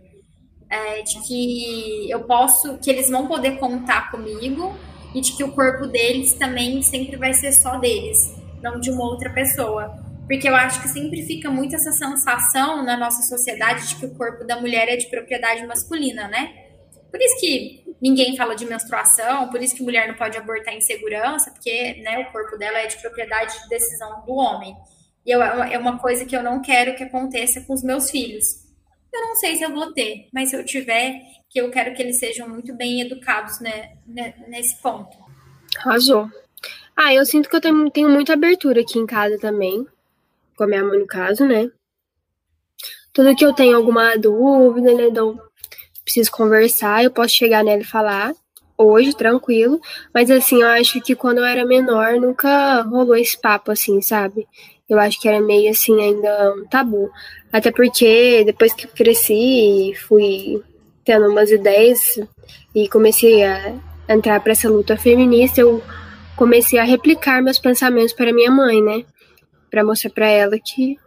É, 0.70 1.02
de 1.02 1.22
que 1.22 2.10
eu 2.10 2.24
posso, 2.24 2.78
que 2.80 2.90
eles 2.90 3.10
vão 3.10 3.28
poder 3.28 3.58
contar 3.60 4.12
comigo 4.12 4.76
e 5.16 5.22
de 5.22 5.36
que 5.38 5.44
o 5.44 5.52
corpo 5.52 5.88
deles 5.88 6.34
também 6.34 6.82
sempre 6.82 7.16
vai 7.16 7.34
ser 7.34 7.54
só 7.54 7.78
deles, 7.78 8.18
não 8.62 8.80
de 8.80 8.90
uma 8.92 9.04
outra 9.04 9.30
pessoa. 9.32 10.04
Porque 10.28 10.50
eu 10.50 10.56
acho 10.56 10.82
que 10.82 10.90
sempre 10.90 11.22
fica 11.24 11.50
muito 11.52 11.76
essa 11.76 11.92
sensação 11.92 12.84
na 12.84 12.98
nossa 12.98 13.22
sociedade 13.24 13.88
de 13.88 13.96
que 13.96 14.06
o 14.06 14.16
corpo 14.16 14.44
da 14.46 14.60
mulher 14.60 14.90
é 14.90 14.96
de 14.96 15.08
propriedade 15.08 15.66
masculina, 15.68 16.28
né? 16.28 16.63
Por 17.14 17.22
isso 17.22 17.40
que 17.40 17.84
ninguém 18.02 18.36
fala 18.36 18.56
de 18.56 18.66
menstruação, 18.66 19.48
por 19.50 19.62
isso 19.62 19.76
que 19.76 19.84
mulher 19.84 20.08
não 20.08 20.16
pode 20.16 20.36
abortar 20.36 20.74
em 20.74 20.82
segurança, 20.82 21.52
porque 21.52 22.02
né, 22.02 22.18
o 22.18 22.32
corpo 22.32 22.58
dela 22.58 22.80
é 22.80 22.88
de 22.88 22.98
propriedade 22.98 23.54
de 23.62 23.70
decisão 23.70 24.26
do 24.26 24.34
homem. 24.34 24.76
E 25.24 25.30
eu, 25.30 25.40
é 25.40 25.78
uma 25.78 26.00
coisa 26.00 26.26
que 26.26 26.36
eu 26.36 26.42
não 26.42 26.60
quero 26.60 26.96
que 26.96 27.04
aconteça 27.04 27.62
com 27.62 27.74
os 27.76 27.84
meus 27.84 28.10
filhos. 28.10 28.64
Eu 29.14 29.22
não 29.22 29.36
sei 29.36 29.56
se 29.56 29.62
eu 29.62 29.72
vou 29.72 29.94
ter, 29.94 30.28
mas 30.34 30.50
se 30.50 30.56
eu 30.56 30.66
tiver, 30.66 31.22
que 31.48 31.62
eu 31.62 31.70
quero 31.70 31.94
que 31.94 32.02
eles 32.02 32.18
sejam 32.18 32.50
muito 32.50 32.74
bem 32.74 33.02
educados 33.02 33.60
né, 33.60 33.92
né 34.08 34.34
nesse 34.48 34.82
ponto. 34.82 35.16
Arrasou. 35.78 36.28
Ah, 36.98 37.14
eu 37.14 37.24
sinto 37.28 37.48
que 37.48 37.56
eu 37.56 37.62
tenho, 37.62 37.92
tenho 37.92 38.10
muita 38.10 38.34
abertura 38.34 38.82
aqui 38.82 38.98
em 38.98 39.06
casa 39.06 39.38
também, 39.38 39.86
com 40.56 40.64
a 40.64 40.68
minha 40.68 40.84
mãe 40.84 40.98
no 40.98 41.06
caso, 41.06 41.46
né? 41.46 41.70
Tudo 43.14 43.36
que 43.36 43.46
eu 43.46 43.54
tenho 43.54 43.78
alguma 43.78 44.18
dúvida, 44.18 44.96
né, 44.96 45.10
então 45.10 45.40
preciso 46.04 46.32
conversar, 46.32 47.04
eu 47.04 47.12
posso 47.12 47.36
chegar 47.36 47.64
nela 47.64 47.82
e 47.82 47.86
falar. 47.86 48.34
hoje, 48.78 49.16
tranquilo. 49.16 49.80
Mas 50.14 50.30
assim, 50.32 50.62
eu 50.62 50.68
acho 50.68 51.00
que 51.02 51.16
quando 51.16 51.38
eu 51.40 51.46
era 51.46 51.66
menor 51.66 52.14
nunca 52.20 52.82
rolou 52.82 53.16
esse 53.16 53.40
papo, 53.40 53.72
assim, 53.72 54.02
sabe? 54.02 54.48
Eu 54.90 55.00
acho 55.00 55.20
que 55.22 55.28
era 55.28 55.42
meio 55.42 55.72
assim 55.72 56.02
ainda 56.02 56.54
um 56.56 56.66
tabu. 56.68 57.10
Até 57.52 57.72
porque 57.72 58.44
depois 58.46 58.74
que 58.74 58.86
eu 58.86 58.92
cresci, 58.92 59.94
fui 60.08 60.62
tendo 61.06 61.28
umas 61.30 61.52
ideias 61.52 62.20
e 62.76 62.88
comecei 62.90 63.44
a 63.44 63.76
entrar 64.10 64.40
para 64.42 64.52
essa 64.54 64.70
luta 64.70 64.98
feminista, 64.98 65.62
eu 65.62 65.82
comecei 66.36 66.80
a 66.80 66.84
replicar 66.84 67.42
meus 67.42 67.60
pensamentos 67.60 68.14
para 68.14 68.34
minha 68.34 68.52
mãe, 68.52 68.82
né? 68.82 69.06
Para 69.70 69.84
mostrar 69.84 70.10
para 70.12 70.28
ela 70.28 70.58
que, 70.60 70.98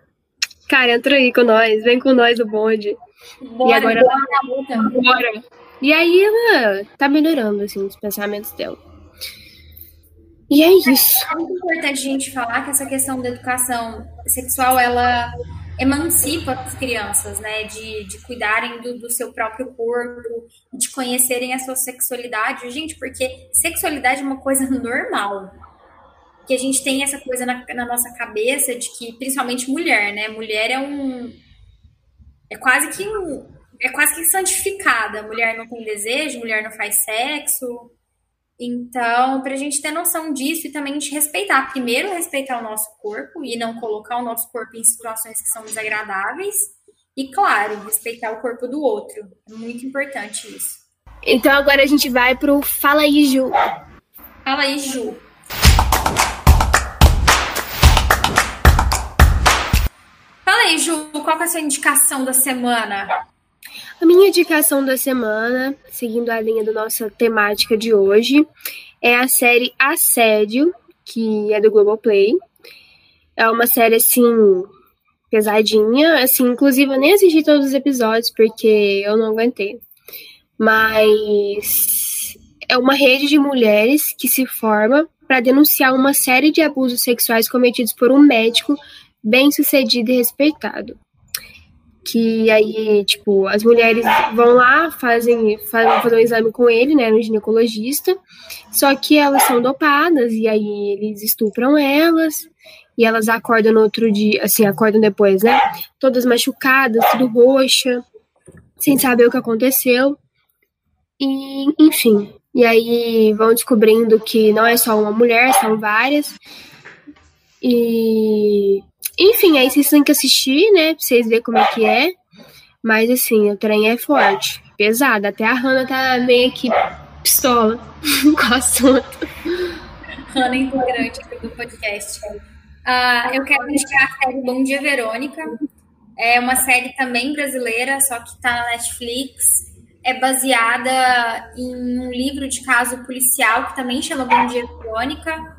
cara, 0.69 0.93
entra 0.93 1.17
aí 1.17 1.33
com 1.33 1.43
nós, 1.43 1.83
vem 1.85 1.99
com 1.99 2.13
nós 2.13 2.39
o 2.39 2.47
bonde. 2.47 2.97
Bora, 3.43 3.71
e 3.71 3.75
agora 3.75 4.03
bora, 4.03 4.91
bora. 4.91 5.45
E 5.81 5.93
aí 5.93 6.23
ela 6.23 6.85
tá 6.97 7.09
melhorando 7.09 7.63
assim 7.63 7.85
os 7.85 7.97
pensamentos 7.97 8.53
dela. 8.53 8.79
E 10.49 10.63
é 10.63 10.73
isso. 10.73 11.27
É 11.31 11.35
muito 11.35 11.53
importante 11.55 11.87
a 11.87 11.95
gente 12.03 12.31
falar 12.31 12.63
que 12.65 12.71
essa 12.71 12.87
questão 12.87 13.21
da 13.21 13.29
educação 13.29 14.07
sexual, 14.27 14.79
ela 14.79 15.33
emancipa 15.79 16.53
as 16.53 16.75
crianças, 16.75 17.41
né? 17.41 17.65
De, 17.65 18.05
de 18.05 18.19
cuidarem 18.23 18.81
do, 18.81 18.99
do 18.99 19.11
seu 19.11 19.33
próprio 19.33 19.75
corpo, 19.75 20.47
de 20.73 20.91
conhecerem 20.91 21.53
a 21.53 21.59
sua 21.59 21.75
sexualidade. 21.75 22.71
Gente, 22.71 22.97
porque 22.97 23.29
sexualidade 23.53 24.21
é 24.21 24.25
uma 24.25 24.41
coisa 24.41 24.69
normal. 24.71 25.51
Que 26.47 26.55
a 26.55 26.59
gente 26.59 26.83
tem 26.85 27.03
essa 27.03 27.19
coisa 27.21 27.45
na, 27.45 27.65
na 27.75 27.87
nossa 27.87 28.13
cabeça 28.15 28.75
de 28.75 28.89
que, 28.97 29.13
principalmente 29.15 29.71
mulher, 29.71 30.15
né? 30.15 30.29
Mulher 30.29 30.71
é 30.71 30.79
um. 30.79 31.33
É 32.51 32.57
quase 32.57 32.97
que 32.97 33.09
um. 33.09 33.47
É 33.81 33.91
quase 33.91 34.15
que 34.15 34.25
santificada. 34.25 35.23
Mulher 35.23 35.57
não 35.57 35.69
tem 35.69 35.85
desejo, 35.85 36.39
mulher 36.39 36.63
não 36.63 36.71
faz 36.71 37.05
sexo. 37.05 37.91
Então, 38.59 39.43
para 39.43 39.53
a 39.53 39.57
gente 39.57 39.83
ter 39.83 39.91
noção 39.91 40.33
disso 40.33 40.67
e 40.67 40.73
também 40.73 40.95
a 40.95 40.99
gente 40.99 41.13
respeitar, 41.13 41.71
primeiro 41.71 42.13
respeitar 42.13 42.59
o 42.59 42.63
nosso 42.63 42.87
corpo 43.03 43.45
e 43.45 43.57
não 43.57 43.79
colocar 43.79 44.17
o 44.17 44.25
nosso 44.25 44.51
corpo 44.51 44.75
em 44.77 44.85
situações 44.85 45.39
que 45.39 45.49
são 45.49 45.63
desagradáveis, 45.63 46.57
e 47.15 47.31
claro, 47.31 47.83
respeitar 47.85 48.33
o 48.33 48.41
corpo 48.41 48.67
do 48.67 48.81
outro. 48.81 49.23
É 49.51 49.55
muito 49.55 49.85
importante 49.85 50.49
isso. 50.55 50.87
Então 51.23 51.53
agora 51.53 51.83
a 51.83 51.87
gente 51.87 52.09
vai 52.09 52.37
pro 52.37 52.63
Fala 52.63 53.03
aí, 53.03 53.27
Ju. 53.27 53.51
Fala 54.45 54.63
aí, 54.63 54.79
Ju. 54.79 55.17
Aí, 60.67 60.79
Ju, 60.79 61.07
qual 61.13 61.41
é 61.41 61.45
a 61.45 61.49
sua 61.49 61.61
indicação 61.61 62.25
da 62.25 62.33
semana? 62.33 63.27
A 64.01 64.05
minha 64.05 64.29
indicação 64.29 64.85
da 64.85 64.97
semana, 64.97 65.75
seguindo 65.91 66.29
a 66.31 66.41
linha 66.41 66.65
da 66.65 66.73
nossa 66.73 67.09
temática 67.11 67.77
de 67.77 67.95
hoje, 67.95 68.47
é 69.01 69.17
a 69.17 69.29
série 69.29 69.73
Assédio, 69.79 70.75
que 71.05 71.53
é 71.53 71.61
do 71.61 71.71
Globoplay. 71.71 72.35
É 73.37 73.49
uma 73.49 73.67
série, 73.67 73.97
assim, 73.97 74.25
pesadinha. 75.31 76.23
Assim, 76.23 76.45
inclusive, 76.45 76.93
eu 76.93 77.01
nem 77.01 77.15
assisti 77.15 77.43
todos 77.43 77.67
os 77.67 77.75
episódios 77.75 78.31
porque 78.31 79.03
eu 79.05 79.17
não 79.17 79.29
aguentei. 79.29 79.79
Mas 80.59 82.37
é 82.69 82.77
uma 82.77 82.95
rede 82.95 83.29
de 83.29 83.39
mulheres 83.39 84.15
que 84.19 84.29
se 84.29 84.47
forma 84.47 85.09
para 85.27 85.41
denunciar 85.41 85.95
uma 85.95 86.13
série 86.13 86.51
de 86.51 86.61
abusos 86.61 87.03
sexuais 87.03 87.49
cometidos 87.49 87.93
por 87.93 88.11
um 88.11 88.19
médico 88.19 88.77
bem 89.27 89.51
sucedido 89.51 90.13
e 90.13 90.19
respeitado. 90.19 90.97
Que 92.09 92.49
aí, 92.49 93.05
tipo, 93.05 93.49
as 93.49 93.65
mulheres 93.65 94.05
vão 94.33 94.55
lá, 94.55 94.93
fazem, 94.93 95.59
fazem 95.59 96.01
fazer 96.01 96.15
um 96.15 96.21
exame 96.21 96.53
com 96.53 96.71
ele, 96.71 96.95
né, 96.95 97.11
no 97.11 97.21
ginecologista, 97.21 98.17
só 98.71 98.95
que 98.95 99.19
elas 99.19 99.43
são 99.43 99.61
dopadas, 99.61 100.33
e 100.33 100.47
aí 100.47 100.93
eles 100.93 101.25
estupram 101.25 101.77
elas, 101.77 102.49
e 102.97 103.05
elas 103.05 103.29
acordam 103.29 103.73
no 103.73 103.81
outro 103.81 104.11
dia, 104.13 104.45
assim, 104.45 104.65
acordam 104.65 105.01
depois, 105.01 105.43
né, 105.43 105.61
todas 105.99 106.25
machucadas, 106.25 107.05
tudo 107.11 107.27
roxa, 107.27 108.05
sem 108.79 108.97
saber 108.97 109.27
o 109.27 109.31
que 109.31 109.37
aconteceu, 109.37 110.17
e, 111.21 111.85
enfim, 111.85 112.33
e 112.55 112.65
aí 112.65 113.35
vão 113.37 113.49
descobrindo 113.49 114.21
que 114.21 114.53
não 114.53 114.65
é 114.65 114.77
só 114.77 114.97
uma 114.97 115.11
mulher, 115.11 115.53
são 115.55 115.77
várias, 115.77 116.37
e 117.61 118.81
enfim, 119.19 119.59
aí 119.59 119.71
vocês 119.71 119.89
têm 119.89 120.05
que 120.05 120.13
assistir, 120.13 120.71
né? 120.73 120.95
Pra 120.95 121.03
vocês 121.03 121.27
verem 121.27 121.43
como 121.43 121.59
é 121.59 121.65
que 121.67 121.85
é. 121.85 122.13
Mas 122.83 123.11
assim, 123.11 123.51
o 123.51 123.57
trem 123.57 123.89
é 123.89 123.97
forte, 123.97 124.63
pesado. 124.77 125.27
Até 125.27 125.45
a 125.45 125.55
Hannah 125.55 125.87
tá 125.87 126.19
meio 126.19 126.53
que 126.53 126.69
pistola 127.23 127.77
com 128.23 128.53
o 128.53 128.55
assunto. 128.55 129.29
Hannah 130.35 130.55
é 130.55 130.59
integrante 130.59 131.21
aqui 131.21 131.39
do 131.41 131.51
podcast. 131.51 132.21
Uh, 132.27 133.35
eu 133.35 133.45
quero 133.45 133.69
indicar 133.69 134.05
a 134.05 134.25
série 134.25 134.43
Bom 134.43 134.63
Dia 134.63 134.81
Verônica. 134.81 135.43
É 136.19 136.39
uma 136.39 136.55
série 136.57 136.95
também 136.97 137.33
brasileira, 137.33 138.01
só 138.01 138.21
que 138.21 138.41
tá 138.41 138.53
na 138.53 138.67
Netflix. 138.71 139.45
É 140.05 140.15
baseada 140.15 141.53
em 141.57 141.99
um 141.99 142.11
livro 142.11 142.49
de 142.49 142.63
caso 142.63 143.05
policial 143.05 143.67
que 143.67 143.77
também 143.77 144.01
chama 144.01 144.25
Bom 144.25 144.47
Dia 144.47 144.65
Verônica. 144.65 145.57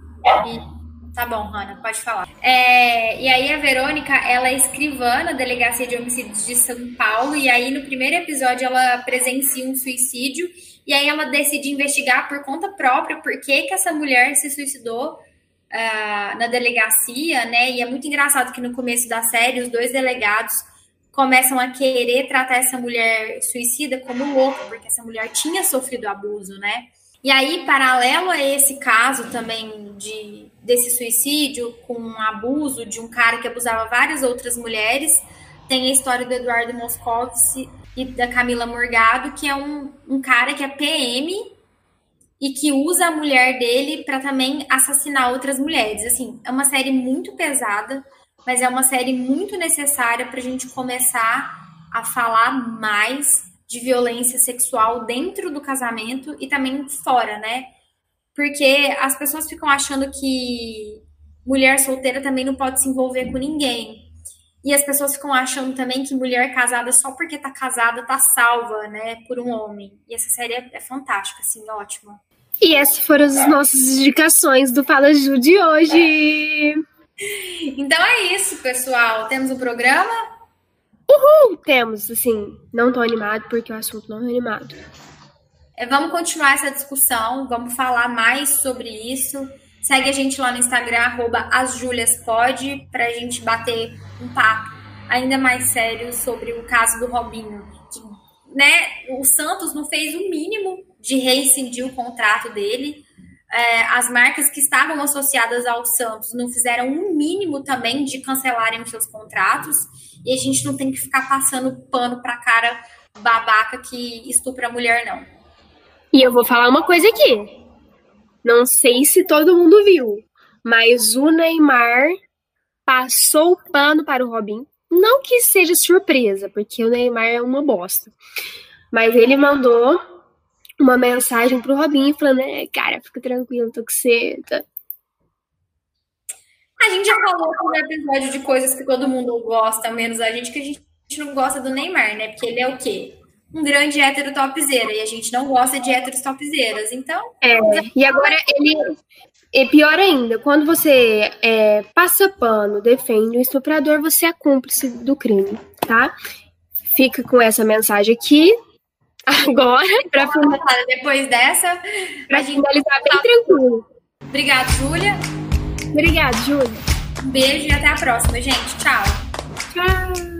E 0.47 0.76
Tá 1.17 1.25
bom, 1.25 1.45
Hanna, 1.45 1.79
pode 1.81 1.99
falar. 1.99 2.29
É, 2.43 3.19
e 3.19 3.27
aí 3.27 3.51
a 3.51 3.57
Verônica, 3.57 4.13
ela 4.13 4.49
é 4.49 4.53
escrivã 4.53 5.23
na 5.23 5.31
Delegacia 5.31 5.87
de 5.87 5.95
Homicídios 5.95 6.45
de 6.45 6.55
São 6.55 6.93
Paulo, 6.93 7.35
e 7.35 7.49
aí 7.49 7.71
no 7.71 7.87
primeiro 7.87 8.17
episódio 8.17 8.67
ela 8.67 8.99
presencia 8.99 9.67
um 9.67 9.75
suicídio, 9.75 10.47
e 10.85 10.93
aí 10.93 11.09
ela 11.09 11.25
decide 11.25 11.71
investigar 11.71 12.29
por 12.29 12.43
conta 12.43 12.69
própria 12.69 13.17
por 13.17 13.31
que, 13.41 13.63
que 13.63 13.73
essa 13.73 13.91
mulher 13.91 14.35
se 14.35 14.51
suicidou 14.51 15.13
uh, 15.13 16.37
na 16.37 16.45
delegacia, 16.45 17.45
né? 17.45 17.71
E 17.71 17.81
é 17.81 17.87
muito 17.87 18.05
engraçado 18.05 18.53
que 18.53 18.61
no 18.61 18.71
começo 18.73 19.09
da 19.09 19.23
série 19.23 19.61
os 19.61 19.69
dois 19.69 19.91
delegados 19.91 20.53
começam 21.11 21.59
a 21.59 21.69
querer 21.69 22.27
tratar 22.27 22.57
essa 22.57 22.77
mulher 22.77 23.41
suicida 23.41 23.99
como 24.01 24.35
louca, 24.35 24.65
porque 24.65 24.85
essa 24.85 25.01
mulher 25.01 25.29
tinha 25.29 25.63
sofrido 25.63 26.07
abuso, 26.07 26.59
né? 26.59 26.89
E 27.23 27.31
aí, 27.31 27.65
paralelo 27.65 28.29
a 28.29 28.39
esse 28.39 28.79
caso 28.79 29.31
também 29.31 29.95
de 29.97 30.51
desse 30.67 30.91
suicídio 30.91 31.73
com 31.87 31.93
um 31.93 32.21
abuso 32.21 32.85
de 32.85 32.99
um 32.99 33.07
cara 33.07 33.37
que 33.37 33.47
abusava 33.47 33.89
várias 33.89 34.21
outras 34.21 34.57
mulheres, 34.57 35.11
tem 35.69 35.87
a 35.87 35.93
história 35.93 36.25
do 36.25 36.33
Eduardo 36.33 36.73
Moscovitz 36.73 37.55
e 37.95 38.03
da 38.03 38.27
Camila 38.27 38.65
Morgado, 38.65 39.31
que 39.31 39.47
é 39.47 39.55
um, 39.55 39.93
um 40.07 40.21
cara 40.21 40.53
que 40.53 40.63
é 40.63 40.67
PM 40.67 41.33
e 42.39 42.51
que 42.51 42.71
usa 42.71 43.07
a 43.07 43.11
mulher 43.11 43.57
dele 43.57 44.03
para 44.03 44.19
também 44.19 44.65
assassinar 44.69 45.31
outras 45.31 45.57
mulheres. 45.57 46.05
Assim, 46.05 46.39
é 46.43 46.51
uma 46.51 46.65
série 46.65 46.91
muito 46.91 47.33
pesada, 47.35 48.05
mas 48.45 48.61
é 48.61 48.67
uma 48.67 48.83
série 48.83 49.13
muito 49.13 49.57
necessária 49.57 50.27
para 50.27 50.39
a 50.39 50.43
gente 50.43 50.67
começar 50.67 51.65
a 51.93 52.03
falar 52.03 52.51
mais 52.51 53.45
de 53.67 53.79
violência 53.79 54.37
sexual 54.37 55.05
dentro 55.05 55.49
do 55.49 55.61
casamento 55.61 56.35
e 56.39 56.47
também 56.47 56.87
fora, 56.89 57.39
né? 57.39 57.67
Porque 58.37 58.95
as 58.99 59.17
pessoas 59.17 59.49
ficam 59.49 59.67
achando 59.67 60.11
que 60.11 61.01
mulher 61.43 61.79
solteira 61.79 62.21
também 62.21 62.45
não 62.45 62.53
pode 62.53 62.79
se 62.79 62.87
envolver 62.87 63.31
com 63.31 63.39
ninguém. 63.39 64.11
E 64.63 64.75
as 64.75 64.83
pessoas 64.83 65.15
ficam 65.15 65.33
achando 65.33 65.75
também 65.75 66.03
que 66.03 66.13
mulher 66.13 66.53
casada, 66.53 66.91
só 66.91 67.13
porque 67.13 67.39
tá 67.39 67.49
casada, 67.49 68.05
tá 68.05 68.19
salva, 68.19 68.87
né, 68.89 69.15
por 69.27 69.39
um 69.39 69.49
homem. 69.49 69.99
E 70.07 70.13
essa 70.13 70.29
série 70.29 70.53
é, 70.53 70.69
é 70.71 70.79
fantástica, 70.79 71.41
assim, 71.41 71.67
ótima. 71.67 72.19
E 72.61 72.75
essas 72.75 72.99
foram 72.99 73.25
as 73.25 73.47
nossas 73.49 73.79
indicações 73.79 74.71
do 74.71 74.83
Fala 74.83 75.11
Ju 75.15 75.39
de 75.39 75.57
hoje. 75.59 76.75
Então 77.75 77.97
é 77.99 78.35
isso, 78.35 78.57
pessoal. 78.57 79.27
Temos 79.27 79.49
o 79.49 79.55
um 79.55 79.57
programa? 79.57 80.13
Uhul! 81.09 81.57
Temos, 81.57 82.11
assim, 82.11 82.55
não 82.71 82.93
tô 82.93 83.01
animado 83.01 83.45
porque 83.49 83.73
o 83.73 83.75
assunto 83.75 84.07
não 84.07 84.19
é 84.19 84.29
animado. 84.29 84.75
É, 85.79 85.85
vamos 85.85 86.09
continuar 86.09 86.55
essa 86.55 86.71
discussão, 86.71 87.47
vamos 87.47 87.75
falar 87.75 88.09
mais 88.09 88.49
sobre 88.61 88.89
isso. 88.89 89.47
Segue 89.83 90.09
a 90.09 90.11
gente 90.11 90.41
lá 90.41 90.51
no 90.51 90.57
Instagram, 90.57 90.97
arroba 90.97 91.47
asjuliaspod, 91.51 92.89
para 92.91 93.05
a 93.05 93.13
gente 93.13 93.43
bater 93.43 93.93
um 94.19 94.27
papo 94.33 94.71
ainda 95.07 95.37
mais 95.37 95.69
sério 95.69 96.11
sobre 96.11 96.51
o 96.53 96.63
caso 96.65 96.99
do 96.99 97.05
Robinho. 97.05 97.63
Que, 97.93 98.01
né, 98.55 99.19
o 99.19 99.23
Santos 99.23 99.75
não 99.75 99.87
fez 99.87 100.15
o 100.15 100.27
mínimo 100.31 100.79
de 100.99 101.19
rescindir 101.19 101.85
o 101.85 101.93
contrato 101.93 102.51
dele. 102.53 103.05
É, 103.53 103.83
as 103.83 104.09
marcas 104.09 104.49
que 104.49 104.59
estavam 104.59 104.99
associadas 104.99 105.67
ao 105.67 105.85
Santos 105.85 106.33
não 106.33 106.49
fizeram 106.49 106.87
um 106.87 107.15
mínimo 107.15 107.63
também 107.63 108.03
de 108.03 108.19
cancelarem 108.21 108.81
os 108.81 108.89
seus 108.89 109.05
contratos. 109.05 109.77
E 110.25 110.33
a 110.33 110.37
gente 110.37 110.65
não 110.65 110.75
tem 110.75 110.91
que 110.91 110.97
ficar 110.97 111.29
passando 111.29 111.87
pano 111.91 112.19
para 112.19 112.37
cara 112.37 112.83
babaca 113.19 113.77
que 113.77 114.27
estupra 114.27 114.67
a 114.67 114.71
mulher, 114.71 115.05
não. 115.05 115.36
E 116.11 116.21
eu 116.21 116.31
vou 116.31 116.45
falar 116.45 116.69
uma 116.69 116.83
coisa 116.83 117.07
aqui. 117.07 117.65
Não 118.43 118.65
sei 118.65 119.03
se 119.03 119.25
todo 119.25 119.57
mundo 119.57 119.83
viu, 119.83 120.23
mas 120.63 121.15
o 121.15 121.29
Neymar 121.29 122.09
passou 122.85 123.53
o 123.53 123.71
pano 123.71 124.05
para 124.05 124.25
o 124.25 124.29
Robin. 124.29 124.65
Não 124.89 125.21
que 125.21 125.41
seja 125.41 125.75
surpresa, 125.75 126.49
porque 126.49 126.83
o 126.83 126.89
Neymar 126.89 127.25
é 127.25 127.41
uma 127.41 127.61
bosta. 127.61 128.11
Mas 128.91 129.13
ele 129.15 129.35
mandou 129.35 129.99
uma 130.79 130.97
mensagem 130.97 131.59
pro 131.59 131.75
Robinho 131.75 132.15
falando, 132.15 132.39
é, 132.39 132.65
cara, 132.67 133.01
fica 133.01 133.19
tranquilo, 133.19 133.71
tô 133.71 133.81
com. 133.81 134.41
Tá? 134.43 134.63
A 136.81 136.89
gente 136.89 137.05
já 137.05 137.15
falou 137.15 137.51
no 137.63 137.75
episódio 137.75 138.31
de 138.31 138.39
coisas 138.39 138.75
que 138.75 138.85
todo 138.85 139.09
mundo 139.09 139.37
gosta, 139.39 139.91
menos 139.91 140.21
a 140.21 140.31
gente, 140.31 140.51
que 140.51 140.59
a 140.59 140.63
gente 140.63 140.83
não 141.17 141.33
gosta 141.33 141.59
do 141.59 141.71
Neymar, 141.71 142.15
né? 142.15 142.29
Porque 142.29 142.45
ele 142.45 142.61
é 142.61 142.67
o 142.67 142.77
quê? 142.77 143.16
Um 143.53 143.63
grande 143.63 143.99
hétero 143.99 144.33
topzera, 144.33 144.91
e 144.91 145.01
a 145.01 145.05
gente 145.05 145.31
não 145.31 145.47
gosta 145.47 145.79
de 145.79 145.89
héteros 145.89 146.21
topzeras, 146.21 146.91
então... 146.91 147.31
É, 147.41 147.57
e 147.95 148.05
agora 148.05 148.35
ele... 148.55 148.97
E 149.53 149.65
pior 149.67 149.97
ainda, 149.97 150.37
quando 150.37 150.65
você 150.65 151.31
é, 151.41 151.83
passa 151.95 152.27
pano, 152.29 152.81
defende 152.81 153.37
o 153.37 153.41
estuprador, 153.41 154.01
você 154.01 154.25
é 154.25 154.33
cúmplice 154.33 154.89
do 154.89 155.15
crime, 155.15 155.57
tá? 155.87 156.13
Fica 156.95 157.23
com 157.23 157.41
essa 157.41 157.63
mensagem 157.63 158.13
aqui. 158.13 158.53
Agora, 159.25 159.87
para 160.11 160.27
finalizar, 160.27 160.85
depois 160.87 161.27
dessa, 161.27 161.81
pra 162.27 162.39
gente 162.39 162.55
finalizar 162.55 163.01
bem 163.03 163.21
tranquilo. 163.21 163.85
Obrigada, 164.23 164.69
Júlia. 164.73 165.15
Obrigada, 165.89 166.37
Júlia. 166.37 166.69
Um 167.23 167.29
beijo 167.29 167.67
e 167.67 167.71
até 167.71 167.87
a 167.87 167.95
próxima, 167.95 168.41
gente. 168.41 168.77
Tchau. 168.77 170.36